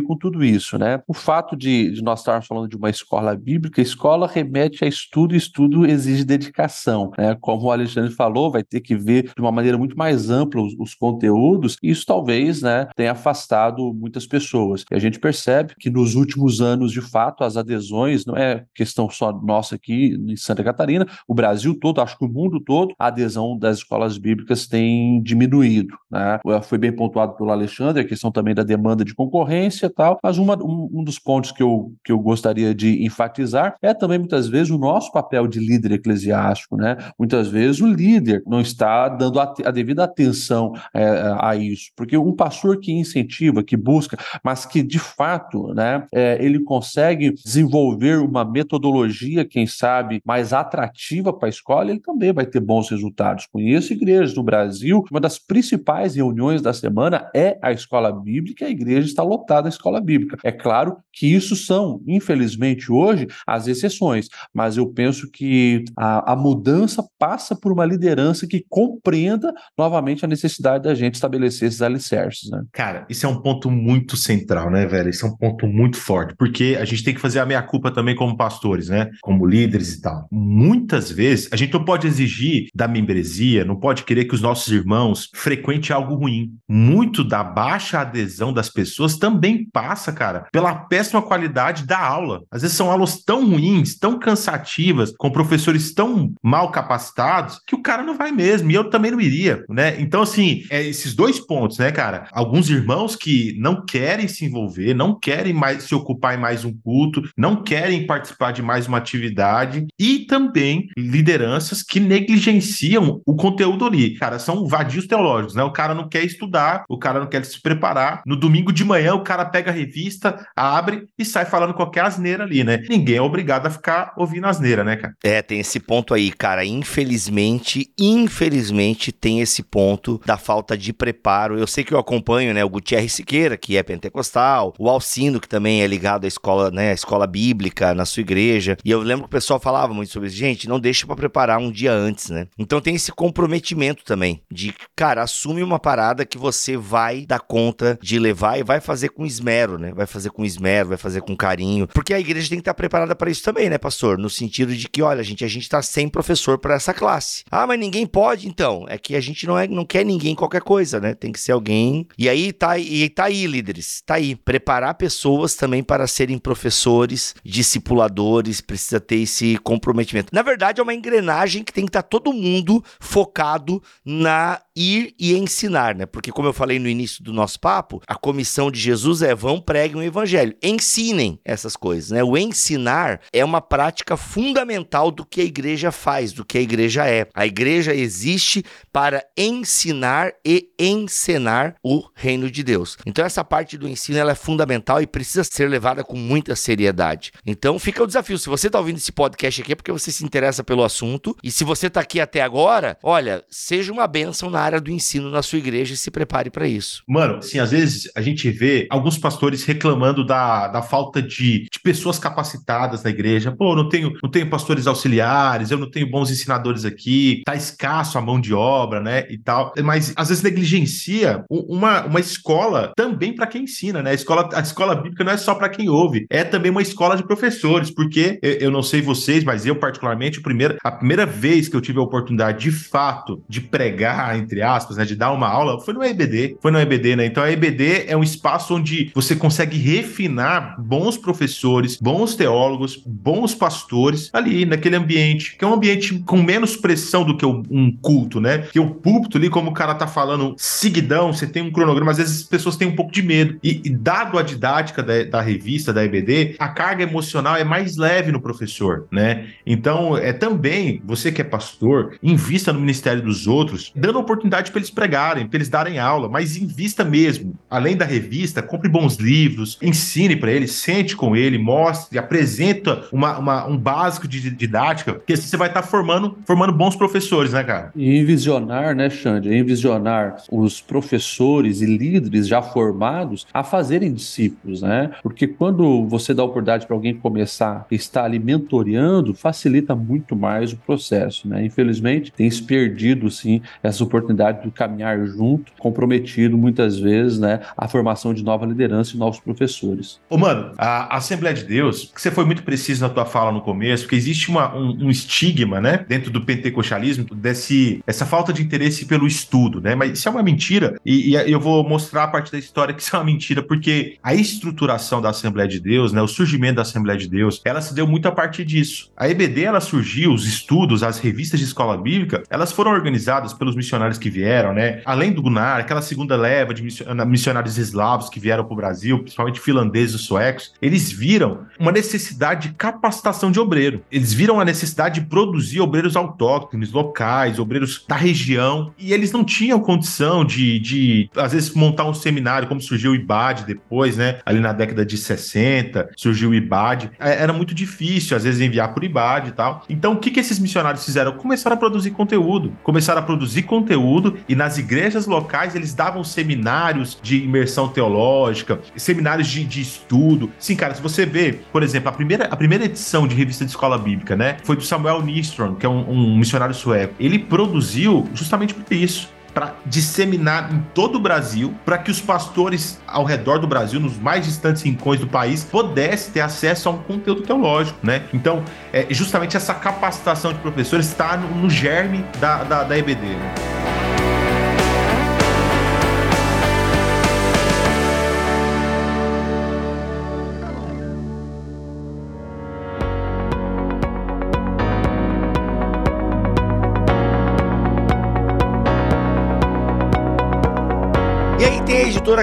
[0.00, 1.00] contribuir com tudo isso, né?
[1.06, 5.34] O fato de, de nós estarmos falando de uma escola bíblica, escola remete a estudo,
[5.34, 7.36] e estudo exige dedicação, né?
[7.40, 10.74] Como o Alexandre falou, vai ter que ver de uma maneira muito mais ampla os,
[10.78, 14.84] os conteúdos, isso talvez, né, tenha afastado muitas pessoas.
[14.90, 19.10] E a gente percebe que nos últimos anos, de fato, as adesões, não é questão
[19.10, 23.06] só nossa aqui em Santa Catarina, o Brasil todo, acho que o mundo todo, a
[23.06, 26.38] adesão das escolas bíblicas tem diminuído, né?
[26.62, 30.38] Foi bem pontuado pelo Alexandre, a questão também da demanda de concorrência e tal, mas
[30.38, 34.48] uma, um, um dos pontos que eu, que eu gostaria de enfatizar é também, muitas
[34.48, 36.96] vezes, o nosso papel de líder eclesiástico, né?
[37.18, 42.16] Muitas vezes o líder não está dando a, a devida atenção é, a isso, porque
[42.16, 48.18] um pastor que incentiva, que busca, mas que de fato, né, é, ele consegue desenvolver
[48.18, 53.46] uma metodologia, quem sabe, mais atrativa para a escola, ele também vai ter bons resultados.
[53.46, 58.70] Conheço igrejas no Brasil, uma das principais reuniões da semana é a escola bíblica, a
[58.70, 60.36] igreja está lotada escola bíblica.
[60.44, 66.36] É claro que isso são, infelizmente, hoje, as exceções, mas eu penso que a, a
[66.36, 72.50] mudança passa por uma liderança que compreenda novamente a necessidade da gente estabelecer esses alicerces.
[72.50, 72.62] Né?
[72.72, 75.10] Cara, isso é um ponto muito central, né, velho?
[75.10, 78.14] Isso é um ponto muito forte, porque a gente tem que fazer a meia-culpa também
[78.14, 79.10] como pastores, né?
[79.20, 80.26] Como líderes e tal.
[80.30, 84.72] Muitas vezes, a gente não pode exigir da membresia, não pode querer que os nossos
[84.72, 86.52] irmãos frequentem algo ruim.
[86.68, 92.42] Muito da baixa adesão das pessoas também passa, cara, pela péssima qualidade da aula.
[92.50, 97.82] Às vezes são aulas tão ruins, tão cansativas, com professores tão mal capacitados, que o
[97.82, 100.00] cara não vai mesmo, e eu também não iria, né?
[100.00, 102.26] Então, assim, é esses dois pontos, né, cara?
[102.32, 106.72] Alguns irmãos que não querem se envolver, não querem mais se ocupar em mais um
[106.72, 113.86] culto, não querem participar de mais uma atividade, e também lideranças que negligenciam o conteúdo
[113.86, 114.16] ali.
[114.16, 115.62] Cara, são vadios teológicos, né?
[115.62, 118.22] O cara não quer estudar, o cara não quer se preparar.
[118.26, 122.44] No domingo de manhã, o cara pega a revista, abre e sai falando qualquer asneira
[122.44, 122.82] ali, né?
[122.88, 125.14] Ninguém é obrigado a ficar ouvindo asneira, né, cara?
[125.22, 126.64] É, tem esse ponto aí, cara.
[126.64, 131.58] Infelizmente, infelizmente, tem esse ponto da falta de preparo.
[131.58, 135.48] Eu sei que eu acompanho, né, o Gutierrez Siqueira, que é pentecostal, o Alcino, que
[135.48, 138.76] também é ligado à escola, né, à escola bíblica na sua igreja.
[138.84, 140.36] E eu lembro que o pessoal falava muito sobre isso.
[140.36, 142.46] Gente, não deixa para preparar um dia antes, né?
[142.58, 147.98] Então tem esse comprometimento também de, cara, assume uma parada que você vai dar conta
[148.02, 149.41] de levar e vai fazer com esmero,
[149.78, 149.92] né?
[149.92, 151.88] Vai fazer com esmero, vai fazer com carinho.
[151.88, 154.18] Porque a igreja tem que estar preparada para isso também, né, pastor?
[154.18, 157.44] No sentido de que, olha, gente, a gente tá sem professor para essa classe.
[157.50, 158.86] Ah, mas ninguém pode, então.
[158.88, 161.14] É que a gente não, é, não quer ninguém qualquer coisa, né?
[161.14, 162.06] Tem que ser alguém.
[162.18, 164.02] E aí tá, e tá aí, líderes.
[164.04, 164.34] Tá aí.
[164.34, 170.28] Preparar pessoas também para serem professores, discipuladores, precisa ter esse comprometimento.
[170.32, 175.14] Na verdade, é uma engrenagem que tem que estar tá todo mundo focado na ir
[175.18, 176.06] e ensinar, né?
[176.06, 179.60] Porque como eu falei no início do nosso papo, a comissão de Jesus é vão
[179.60, 182.22] preguem o evangelho, ensinem essas coisas, né?
[182.22, 187.06] O ensinar é uma prática fundamental do que a igreja faz, do que a igreja
[187.06, 187.26] é.
[187.34, 192.96] A igreja existe para ensinar e encenar o reino de Deus.
[193.06, 197.32] Então essa parte do ensino ela é fundamental e precisa ser levada com muita seriedade.
[197.46, 200.24] Então fica o desafio, se você está ouvindo esse podcast aqui é porque você se
[200.24, 204.60] interessa pelo assunto e se você está aqui até agora, olha, seja uma bênção na
[204.60, 207.02] área do ensino na sua igreja e se prepare para isso.
[207.08, 211.80] Mano, assim, às vezes a gente vê alguns pastores reclamando da, da falta de, de
[211.82, 213.52] pessoas capacitadas na igreja.
[213.52, 218.18] Pô, não tenho, não tenho pastores auxiliares, eu não tenho bons ensinadores aqui, tá escasso
[218.18, 219.72] a mão de obra, né, e tal.
[219.82, 224.10] Mas às vezes negligencia uma, uma escola também para quem ensina, né?
[224.10, 227.16] A escola, a escola bíblica não é só para quem ouve, é também uma escola
[227.16, 231.26] de professores, porque eu, eu não sei vocês, mas eu particularmente, a primeira, a primeira
[231.26, 235.32] vez que eu tive a oportunidade de fato de pregar, entre aspas, né, de dar
[235.32, 236.56] uma aula, foi no EBD.
[236.60, 237.26] Foi no EBD, né?
[237.26, 243.54] Então a EBD é um espaço onde você consegue refinar bons professores, bons teólogos, bons
[243.54, 248.40] pastores ali naquele ambiente, que é um ambiente com menos pressão do que um culto,
[248.40, 248.58] né?
[248.58, 252.18] Que o púlpito ali, como o cara tá falando seguidão, você tem um cronograma, às
[252.18, 253.58] vezes as pessoas têm um pouco de medo.
[253.62, 257.96] E, e dado a didática da, da revista, da EBD, a carga emocional é mais
[257.96, 259.48] leve no professor, né?
[259.66, 264.78] Então, é também, você que é pastor, invista no ministério dos outros, dando oportunidade para
[264.78, 267.54] eles pregarem, para eles darem aula, mas invista mesmo.
[267.70, 273.38] Além da revista, compre bons livros, ensine para ele, sente com ele, mostre, apresenta uma,
[273.38, 277.52] uma, um básico de didática, porque assim você vai estar tá formando, formando bons professores,
[277.52, 277.90] né, cara?
[277.96, 279.54] E envisionar, né, Xande?
[279.54, 285.10] Envisionar os professores e líderes já formados a fazerem discípulos, né?
[285.22, 290.72] Porque quando você dá oportunidade para alguém começar a estar ali mentoreando, facilita muito mais
[290.72, 291.64] o processo, né?
[291.64, 297.88] Infelizmente, tem se perdido, sim, essa oportunidade de caminhar junto, comprometido muitas vezes, né, a
[297.88, 300.20] formação de nova liderança e novos professores.
[300.28, 303.60] Ô, mano, a Assembleia de Deus, que você foi muito preciso na tua fala no
[303.60, 308.62] começo, porque existe uma, um, um, estigma, né, dentro do pentecostalismo, desse, essa falta de
[308.62, 309.94] interesse pelo estudo, né?
[309.94, 313.02] Mas isso é uma mentira, e, e eu vou mostrar a parte da história que
[313.02, 316.82] isso é uma mentira, porque a estruturação da Assembleia de Deus, né, o surgimento da
[316.82, 319.10] Assembleia de Deus, ela se deu muito a partir disso.
[319.16, 323.74] A EBD, ela surgiu, os estudos, as revistas de escola bíblica, elas foram organizadas pelos
[323.74, 325.02] missionários que vieram, né?
[325.04, 329.60] Além do Gunnar, aquela segunda leva de missionários eslavos que vieram para o Brasil, principalmente
[329.60, 334.02] finlandeses e suecos, eles viram uma necessidade de capacitação de obreiro.
[334.10, 339.44] Eles viram a necessidade de produzir obreiros autóctones, locais, obreiros da região, e eles não
[339.44, 344.38] tinham condição de, de às vezes, montar um seminário, como surgiu o IBAD depois, né?
[344.44, 347.10] Ali na década de 60, surgiu o IBAD.
[347.18, 349.84] É, era muito difícil, às vezes, enviar por IBAD e tal.
[349.88, 351.32] Então, o que, que esses missionários fizeram?
[351.32, 352.72] Começaram a produzir conteúdo.
[352.82, 358.61] Começaram a produzir conteúdo e nas igrejas locais eles davam seminários de imersão teológica,
[358.96, 360.50] seminários de, de estudo.
[360.58, 363.70] Sim, cara, se você vê, por exemplo, a primeira, a primeira edição de revista de
[363.70, 364.56] escola bíblica, né?
[364.64, 367.14] Foi do Samuel Nistrom, que é um, um missionário sueco.
[367.18, 373.00] Ele produziu justamente por isso para disseminar em todo o Brasil, para que os pastores
[373.06, 376.98] ao redor do Brasil, nos mais distantes rincões do país, pudessem ter acesso a um
[376.98, 378.22] conteúdo teológico, né?
[378.32, 383.26] Então, é, justamente essa capacitação de professores está no, no germe da, da, da EBD,
[383.26, 384.01] né?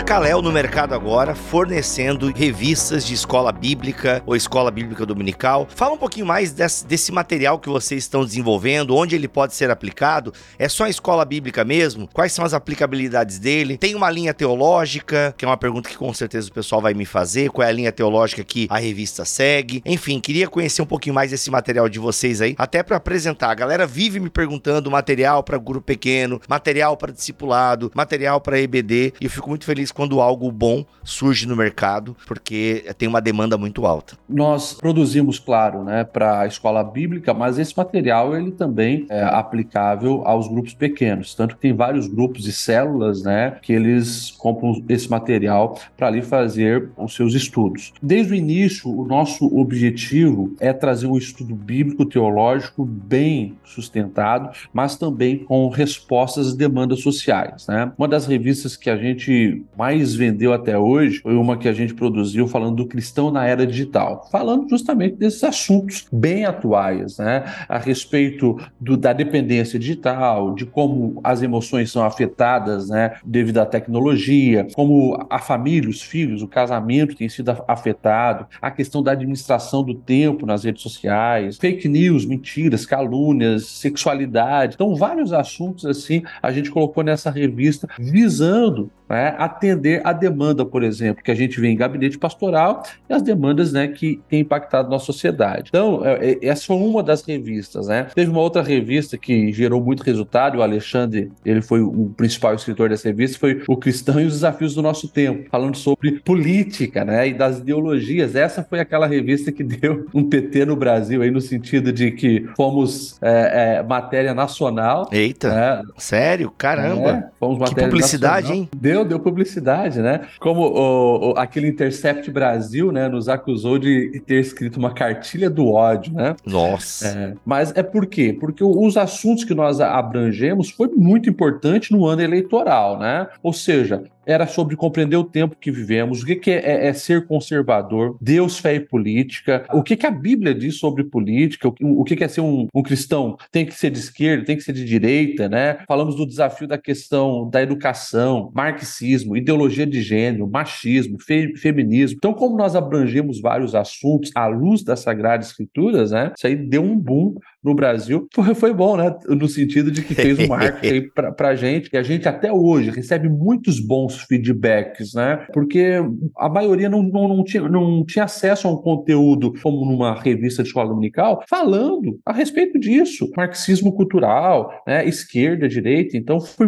[0.09, 5.67] Calel no mercado agora, fornecendo revistas de escola bíblica ou escola bíblica dominical.
[5.69, 9.69] Fala um pouquinho mais desse, desse, material que vocês estão desenvolvendo, onde ele pode ser
[9.69, 10.33] aplicado.
[10.57, 12.09] É só a escola bíblica mesmo?
[12.11, 13.77] Quais são as aplicabilidades dele?
[13.77, 17.05] Tem uma linha teológica, que é uma pergunta que com certeza o pessoal vai me
[17.05, 17.51] fazer.
[17.51, 19.83] Qual é a linha teológica que a revista segue?
[19.85, 23.51] Enfim, queria conhecer um pouquinho mais desse material de vocês aí, até para apresentar.
[23.51, 29.13] A galera vive me perguntando material para grupo pequeno, material para discipulado, material para EBD,
[29.21, 33.57] e eu fico muito feliz quando algo bom surge no mercado, porque tem uma demanda
[33.57, 34.15] muito alta.
[34.29, 40.21] Nós produzimos, claro, né, para a escola bíblica, mas esse material ele também é aplicável
[40.25, 45.11] aos grupos pequenos, tanto que tem vários grupos e células, né, que eles compram esse
[45.11, 47.91] material para ali fazer os seus estudos.
[48.01, 54.95] Desde o início, o nosso objetivo é trazer um estudo bíblico teológico bem sustentado, mas
[54.95, 57.91] também com respostas às demandas sociais, né?
[57.97, 61.93] Uma das revistas que a gente mais vendeu até hoje foi uma que a gente
[61.93, 67.45] produziu falando do cristão na era digital, falando justamente desses assuntos bem atuais, né?
[67.67, 73.15] A respeito do, da dependência digital, de como as emoções são afetadas, né?
[73.25, 79.01] Devido à tecnologia, como a família, os filhos, o casamento tem sido afetado, a questão
[79.01, 84.75] da administração do tempo nas redes sociais, fake news, mentiras, calúnias, sexualidade.
[84.75, 90.83] Então, vários assuntos assim a gente colocou nessa revista visando né, atender a demanda, por
[90.83, 94.89] exemplo, que a gente vê em gabinete pastoral e as demandas né, que têm impactado
[94.89, 95.69] na sociedade.
[95.69, 97.87] Então, é, é, essa foi uma das revistas.
[97.87, 98.07] Né?
[98.13, 102.89] Teve uma outra revista que gerou muito resultado, o Alexandre, ele foi o principal escritor
[102.89, 107.27] dessa revista, foi O Cristão e os Desafios do Nosso Tempo, falando sobre política né,
[107.27, 108.35] e das ideologias.
[108.35, 112.47] Essa foi aquela revista que deu um PT no Brasil, aí, no sentido de que
[112.55, 115.09] fomos é, é, matéria nacional.
[115.11, 115.83] Eita, né?
[115.97, 116.53] sério?
[116.57, 117.09] Caramba!
[117.09, 118.63] É, fomos matéria que publicidade, nacional.
[118.63, 118.69] hein?
[118.75, 120.21] Deu, deu publicidade, né?
[120.39, 125.67] Como o, o, aquele Intercept Brasil, né, nos acusou de ter escrito uma cartilha do
[125.67, 126.35] ódio, né?
[126.45, 127.07] Nossa.
[127.07, 128.35] É, mas é por quê?
[128.37, 133.27] Porque os assuntos que nós abrangemos foi muito importante no ano eleitoral, né?
[133.41, 136.93] Ou seja, era sobre compreender o tempo que vivemos, o que, que é, é, é,
[136.93, 142.01] ser conservador, Deus, fé e política, o que, que a Bíblia diz sobre política, o,
[142.01, 144.61] o que, que é ser um, um, cristão, tem que ser de esquerda, tem que
[144.61, 145.79] ser de direita, né?
[145.87, 152.17] Falamos do desafio da questão da educação, marxismo, ideologia de gênero, machismo, fe, feminismo.
[152.17, 156.33] Então, como nós abrangemos vários assuntos à luz das Sagradas Escrituras, né?
[156.37, 158.27] Isso aí deu um boom no Brasil.
[158.33, 159.13] Foi, foi bom, né?
[159.27, 162.89] No sentido de que fez um marketing para pra gente, e a gente até hoje
[162.89, 165.47] recebe muitos bons feedbacks, né?
[165.53, 165.99] Porque
[166.37, 170.63] a maioria não, não, não, tinha, não tinha acesso a um conteúdo como numa revista
[170.63, 175.07] de escola dominical falando a respeito disso, marxismo cultural, né?
[175.07, 176.17] esquerda, direita.
[176.17, 176.67] Então, foi,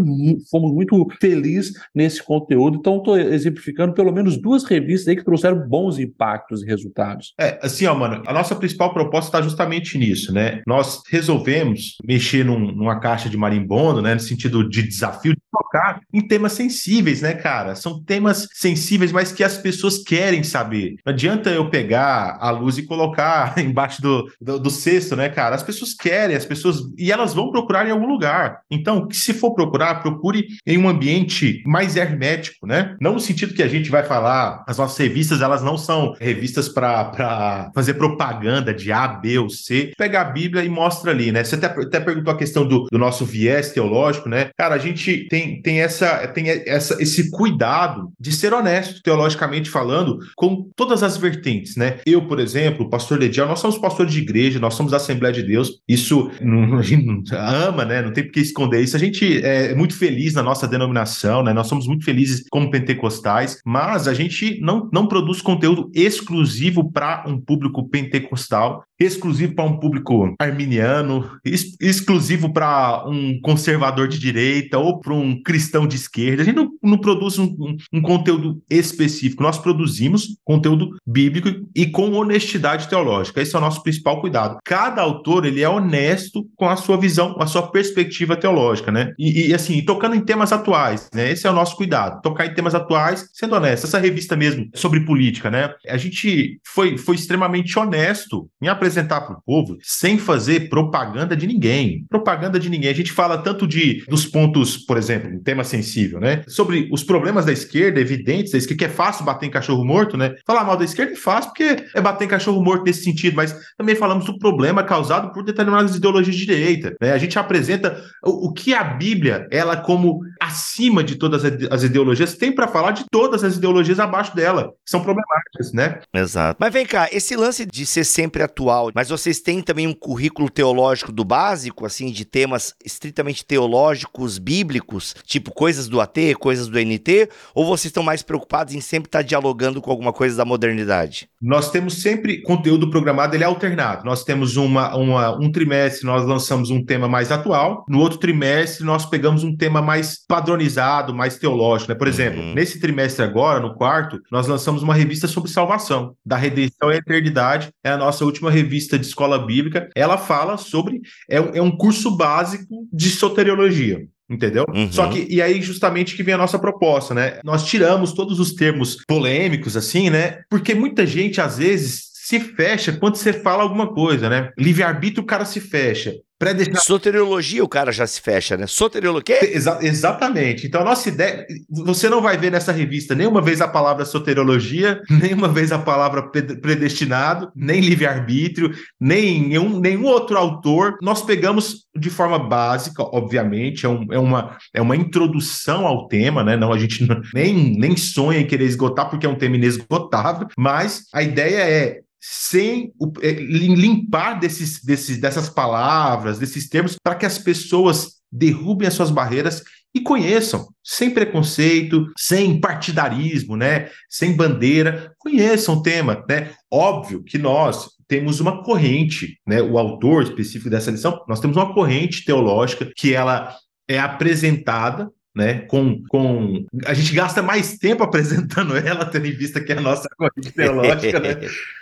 [0.49, 2.77] fomos muito felizes nesse conteúdo.
[2.77, 7.33] Então, estou exemplificando pelo menos duas revistas aí que trouxeram bons impactos e resultados.
[7.39, 10.61] É, assim, ó, mano, a nossa principal proposta está justamente nisso, né?
[10.67, 15.41] Nós nós resolvemos mexer num, numa caixa de marimbondo, né, no sentido de desafio, de
[15.51, 17.75] tocar em temas sensíveis, né, cara?
[17.75, 20.95] São temas sensíveis, mas que as pessoas querem saber.
[21.05, 25.55] Não adianta eu pegar a luz e colocar embaixo do, do, do cesto, né, cara?
[25.55, 26.79] As pessoas querem, as pessoas.
[26.97, 28.61] E elas vão procurar em algum lugar.
[28.71, 32.95] Então, se for procurar, procure em um ambiente mais hermético, né?
[32.99, 36.67] Não no sentido que a gente vai falar, as nossas revistas, elas não são revistas
[36.67, 39.91] para fazer propaganda de A, B ou C.
[39.97, 41.43] Pega a Bíblia e mostra ali, né?
[41.43, 44.49] Você até, até perguntou a questão do, do nosso viés teológico, né?
[44.57, 50.19] Cara, a gente tem, tem, essa, tem essa, esse cuidado de ser honesto, teologicamente falando,
[50.35, 51.99] com todas as vertentes, né?
[52.05, 55.43] Eu, por exemplo, pastor Ledial, nós somos pastores de igreja, nós somos da Assembleia de
[55.43, 58.01] Deus, isso não, a gente ama, né?
[58.01, 58.95] Não tem por que esconder isso.
[58.95, 61.53] A gente é muito feliz na nossa denominação, né?
[61.53, 67.23] Nós somos muito felizes como pentecostais, mas a gente não, não produz conteúdo exclusivo para
[67.27, 74.77] um público pentecostal exclusivo para um público arminiano, ex exclusivo para um conservador de direita
[74.77, 76.41] ou para um cristão de esquerda.
[76.41, 77.55] A gente não, não produz um,
[77.93, 83.41] um, conteúdo específico, nós produzimos conteúdo bíblico e com honestidade teológica.
[83.41, 84.57] Esse é o nosso principal cuidado.
[84.63, 89.13] Cada autor ele é honesto com a sua visão, a sua perspectiva teológica, né?
[89.17, 91.31] E, e assim, tocando em temas atuais, né?
[91.31, 93.85] Esse é o nosso cuidado, tocar em temas atuais, sendo honesto.
[93.85, 95.73] Essa revista mesmo sobre política, né?
[95.87, 101.35] A gente foi, foi extremamente honesto em apresentar apresentar para o povo sem fazer propaganda
[101.35, 102.05] de ninguém.
[102.09, 102.89] Propaganda de ninguém.
[102.89, 106.43] A gente fala tanto de dos pontos, por exemplo, um tema sensível, né?
[106.47, 110.17] Sobre os problemas da esquerda, evidentes, da esquerda, que é fácil bater em cachorro morto,
[110.17, 110.35] né?
[110.45, 113.55] Falar mal da esquerda é fácil porque é bater em cachorro morto nesse sentido, mas
[113.77, 116.95] também falamos do problema causado por determinadas ideologias de direita.
[117.01, 117.13] Né?
[117.13, 122.35] A gente apresenta o, o que a Bíblia, ela como acima de todas as ideologias,
[122.35, 125.99] tem para falar de todas as ideologias abaixo dela, que são problemáticas, né?
[126.11, 126.57] Exato.
[126.59, 130.49] Mas vem cá, esse lance de ser sempre atual mas vocês têm também um currículo
[130.49, 136.79] teológico do básico, assim, de temas estritamente teológicos, bíblicos, tipo coisas do AT, coisas do
[136.79, 141.29] NT, ou vocês estão mais preocupados em sempre estar dialogando com alguma coisa da modernidade?
[141.41, 144.05] Nós temos sempre conteúdo programado, ele é alternado.
[144.05, 148.85] Nós temos uma, uma, um trimestre, nós lançamos um tema mais atual, no outro trimestre
[148.85, 151.97] nós pegamos um tema mais padronizado, mais teológico, né?
[151.97, 152.53] Por exemplo, uhum.
[152.53, 157.69] nesse trimestre agora, no quarto, nós lançamos uma revista sobre salvação, da redenção e eternidade,
[157.83, 161.01] é a nossa última revista revista de escola bíblica, ela fala sobre.
[161.29, 164.63] É, é um curso básico de soteriologia entendeu?
[164.73, 164.89] Uhum.
[164.89, 167.41] Só que, e aí justamente que vem a nossa proposta, né?
[167.43, 170.39] Nós tiramos todos os termos polêmicos, assim, né?
[170.49, 174.51] Porque muita gente, às vezes, se fecha quando você fala alguma coisa, né?
[174.57, 176.13] Livre-arbítrio, o cara se fecha.
[176.41, 176.83] Predestinado.
[176.83, 178.65] Soteriologia, o cara já se fecha, né?
[178.65, 179.37] Soteriologia.
[179.55, 180.65] Exa exatamente.
[180.65, 181.45] Então, a nossa ideia.
[181.69, 186.31] Você não vai ver nessa revista nenhuma vez a palavra soteriologia, nenhuma vez a palavra
[186.31, 190.97] predestinado, nem livre-arbítrio, nem nenhum, nenhum outro autor.
[190.99, 196.43] Nós pegamos de forma básica, obviamente, é, um, é, uma, é uma introdução ao tema,
[196.43, 196.57] né?
[196.57, 200.47] Não, a gente não, nem, nem sonha em querer esgotar, porque é um tema inesgotável,
[200.57, 207.15] mas a ideia é sem o, é, limpar desses, desses, dessas palavras, desses termos, para
[207.15, 209.63] que as pessoas derrubem as suas barreiras
[209.93, 213.89] e conheçam, sem preconceito, sem partidarismo, né?
[214.07, 216.23] sem bandeira, conheçam o tema.
[216.29, 216.51] Né?
[216.71, 219.61] Óbvio que nós temos uma corrente, né?
[219.61, 223.55] o autor específico dessa lição, nós temos uma corrente teológica que ela
[223.87, 225.59] é apresentada né?
[225.61, 229.81] Com, com a gente gasta mais tempo apresentando ela, tendo em vista que é a
[229.81, 231.37] nossa corrente teológica, né?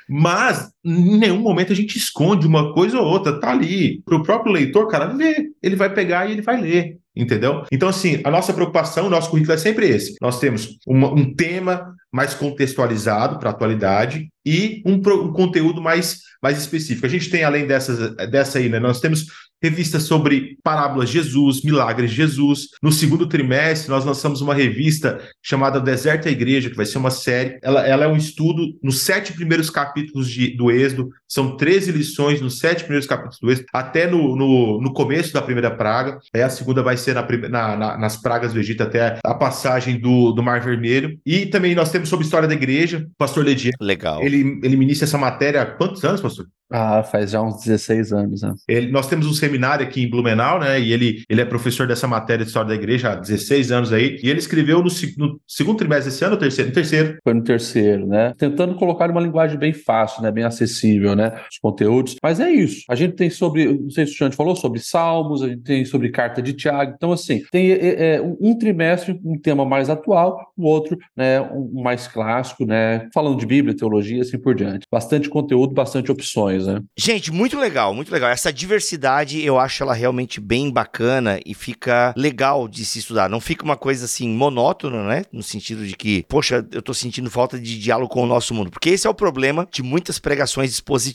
[0.07, 4.23] Mas em nenhum momento a gente esconde uma coisa ou outra, tá ali para o
[4.23, 7.63] próprio leitor, cara, ver, ele vai pegar e ele vai ler, entendeu?
[7.71, 10.15] Então assim, a nossa preocupação, o nosso currículo é sempre esse.
[10.21, 16.21] Nós temos uma, um tema mais contextualizado para a atualidade e um, um, conteúdo mais,
[16.41, 17.05] mais específico.
[17.05, 19.27] A gente tem, além dessas, dessa aí, né, nós temos
[19.61, 22.69] revista sobre parábolas de Jesus, milagres de Jesus.
[22.81, 27.11] No segundo trimestre, nós lançamos uma revista chamada Deserto à Igreja, que vai ser uma
[27.11, 27.59] série.
[27.61, 32.41] Ela, ela é um estudo nos sete primeiros capítulos de, do Êxodo, são 13 lições
[32.41, 36.19] nos sete primeiros capítulos do Êxodo, até no, no, no começo da primeira praga.
[36.33, 39.99] Aí a segunda vai ser na, na, na, nas pragas do Egito, até a passagem
[39.99, 41.19] do, do Mar Vermelho.
[41.25, 43.73] E também nós temos sobre a história da igreja, o pastor Ledier.
[43.79, 44.21] Legal.
[44.23, 46.47] Ele, ele inicia essa matéria há quantos anos, pastor?
[46.71, 48.53] Ah, faz já uns 16 anos, né?
[48.67, 50.79] Ele, nós temos um seminário aqui em Blumenau, né?
[50.79, 54.19] E ele, ele é professor dessa matéria de história da igreja há 16 anos aí.
[54.21, 56.69] E ele escreveu no, no segundo trimestre desse ano ou terceiro?
[56.69, 57.17] No terceiro.
[57.23, 58.33] Foi no terceiro, né?
[58.37, 60.31] Tentando colocar uma linguagem bem fácil, né?
[60.31, 61.18] Bem acessível, né?
[61.19, 61.41] Né?
[61.51, 62.15] Os conteúdos.
[62.23, 62.83] Mas é isso.
[62.89, 65.83] A gente tem sobre, não sei se o Xande falou, sobre Salmos, a gente tem
[65.83, 66.93] sobre carta de Tiago.
[66.95, 71.81] Então, assim, tem é, é, um trimestre, um tema mais atual, o outro, né, um
[71.81, 73.07] mais clássico, né?
[73.13, 74.85] Falando de Bíblia, teologia, assim por diante.
[74.91, 76.81] Bastante conteúdo, bastante opções, né?
[76.97, 78.29] Gente, muito legal, muito legal.
[78.29, 83.29] Essa diversidade eu acho ela realmente bem bacana e fica legal de se estudar.
[83.29, 85.23] Não fica uma coisa assim monótona, né?
[85.31, 88.71] No sentido de que, poxa, eu tô sentindo falta de diálogo com o nosso mundo.
[88.71, 91.08] Porque esse é o problema de muitas pregações expositivas.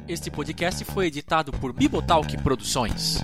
[0.08, 3.24] Este podcast foi editado por Bibotalk Produções.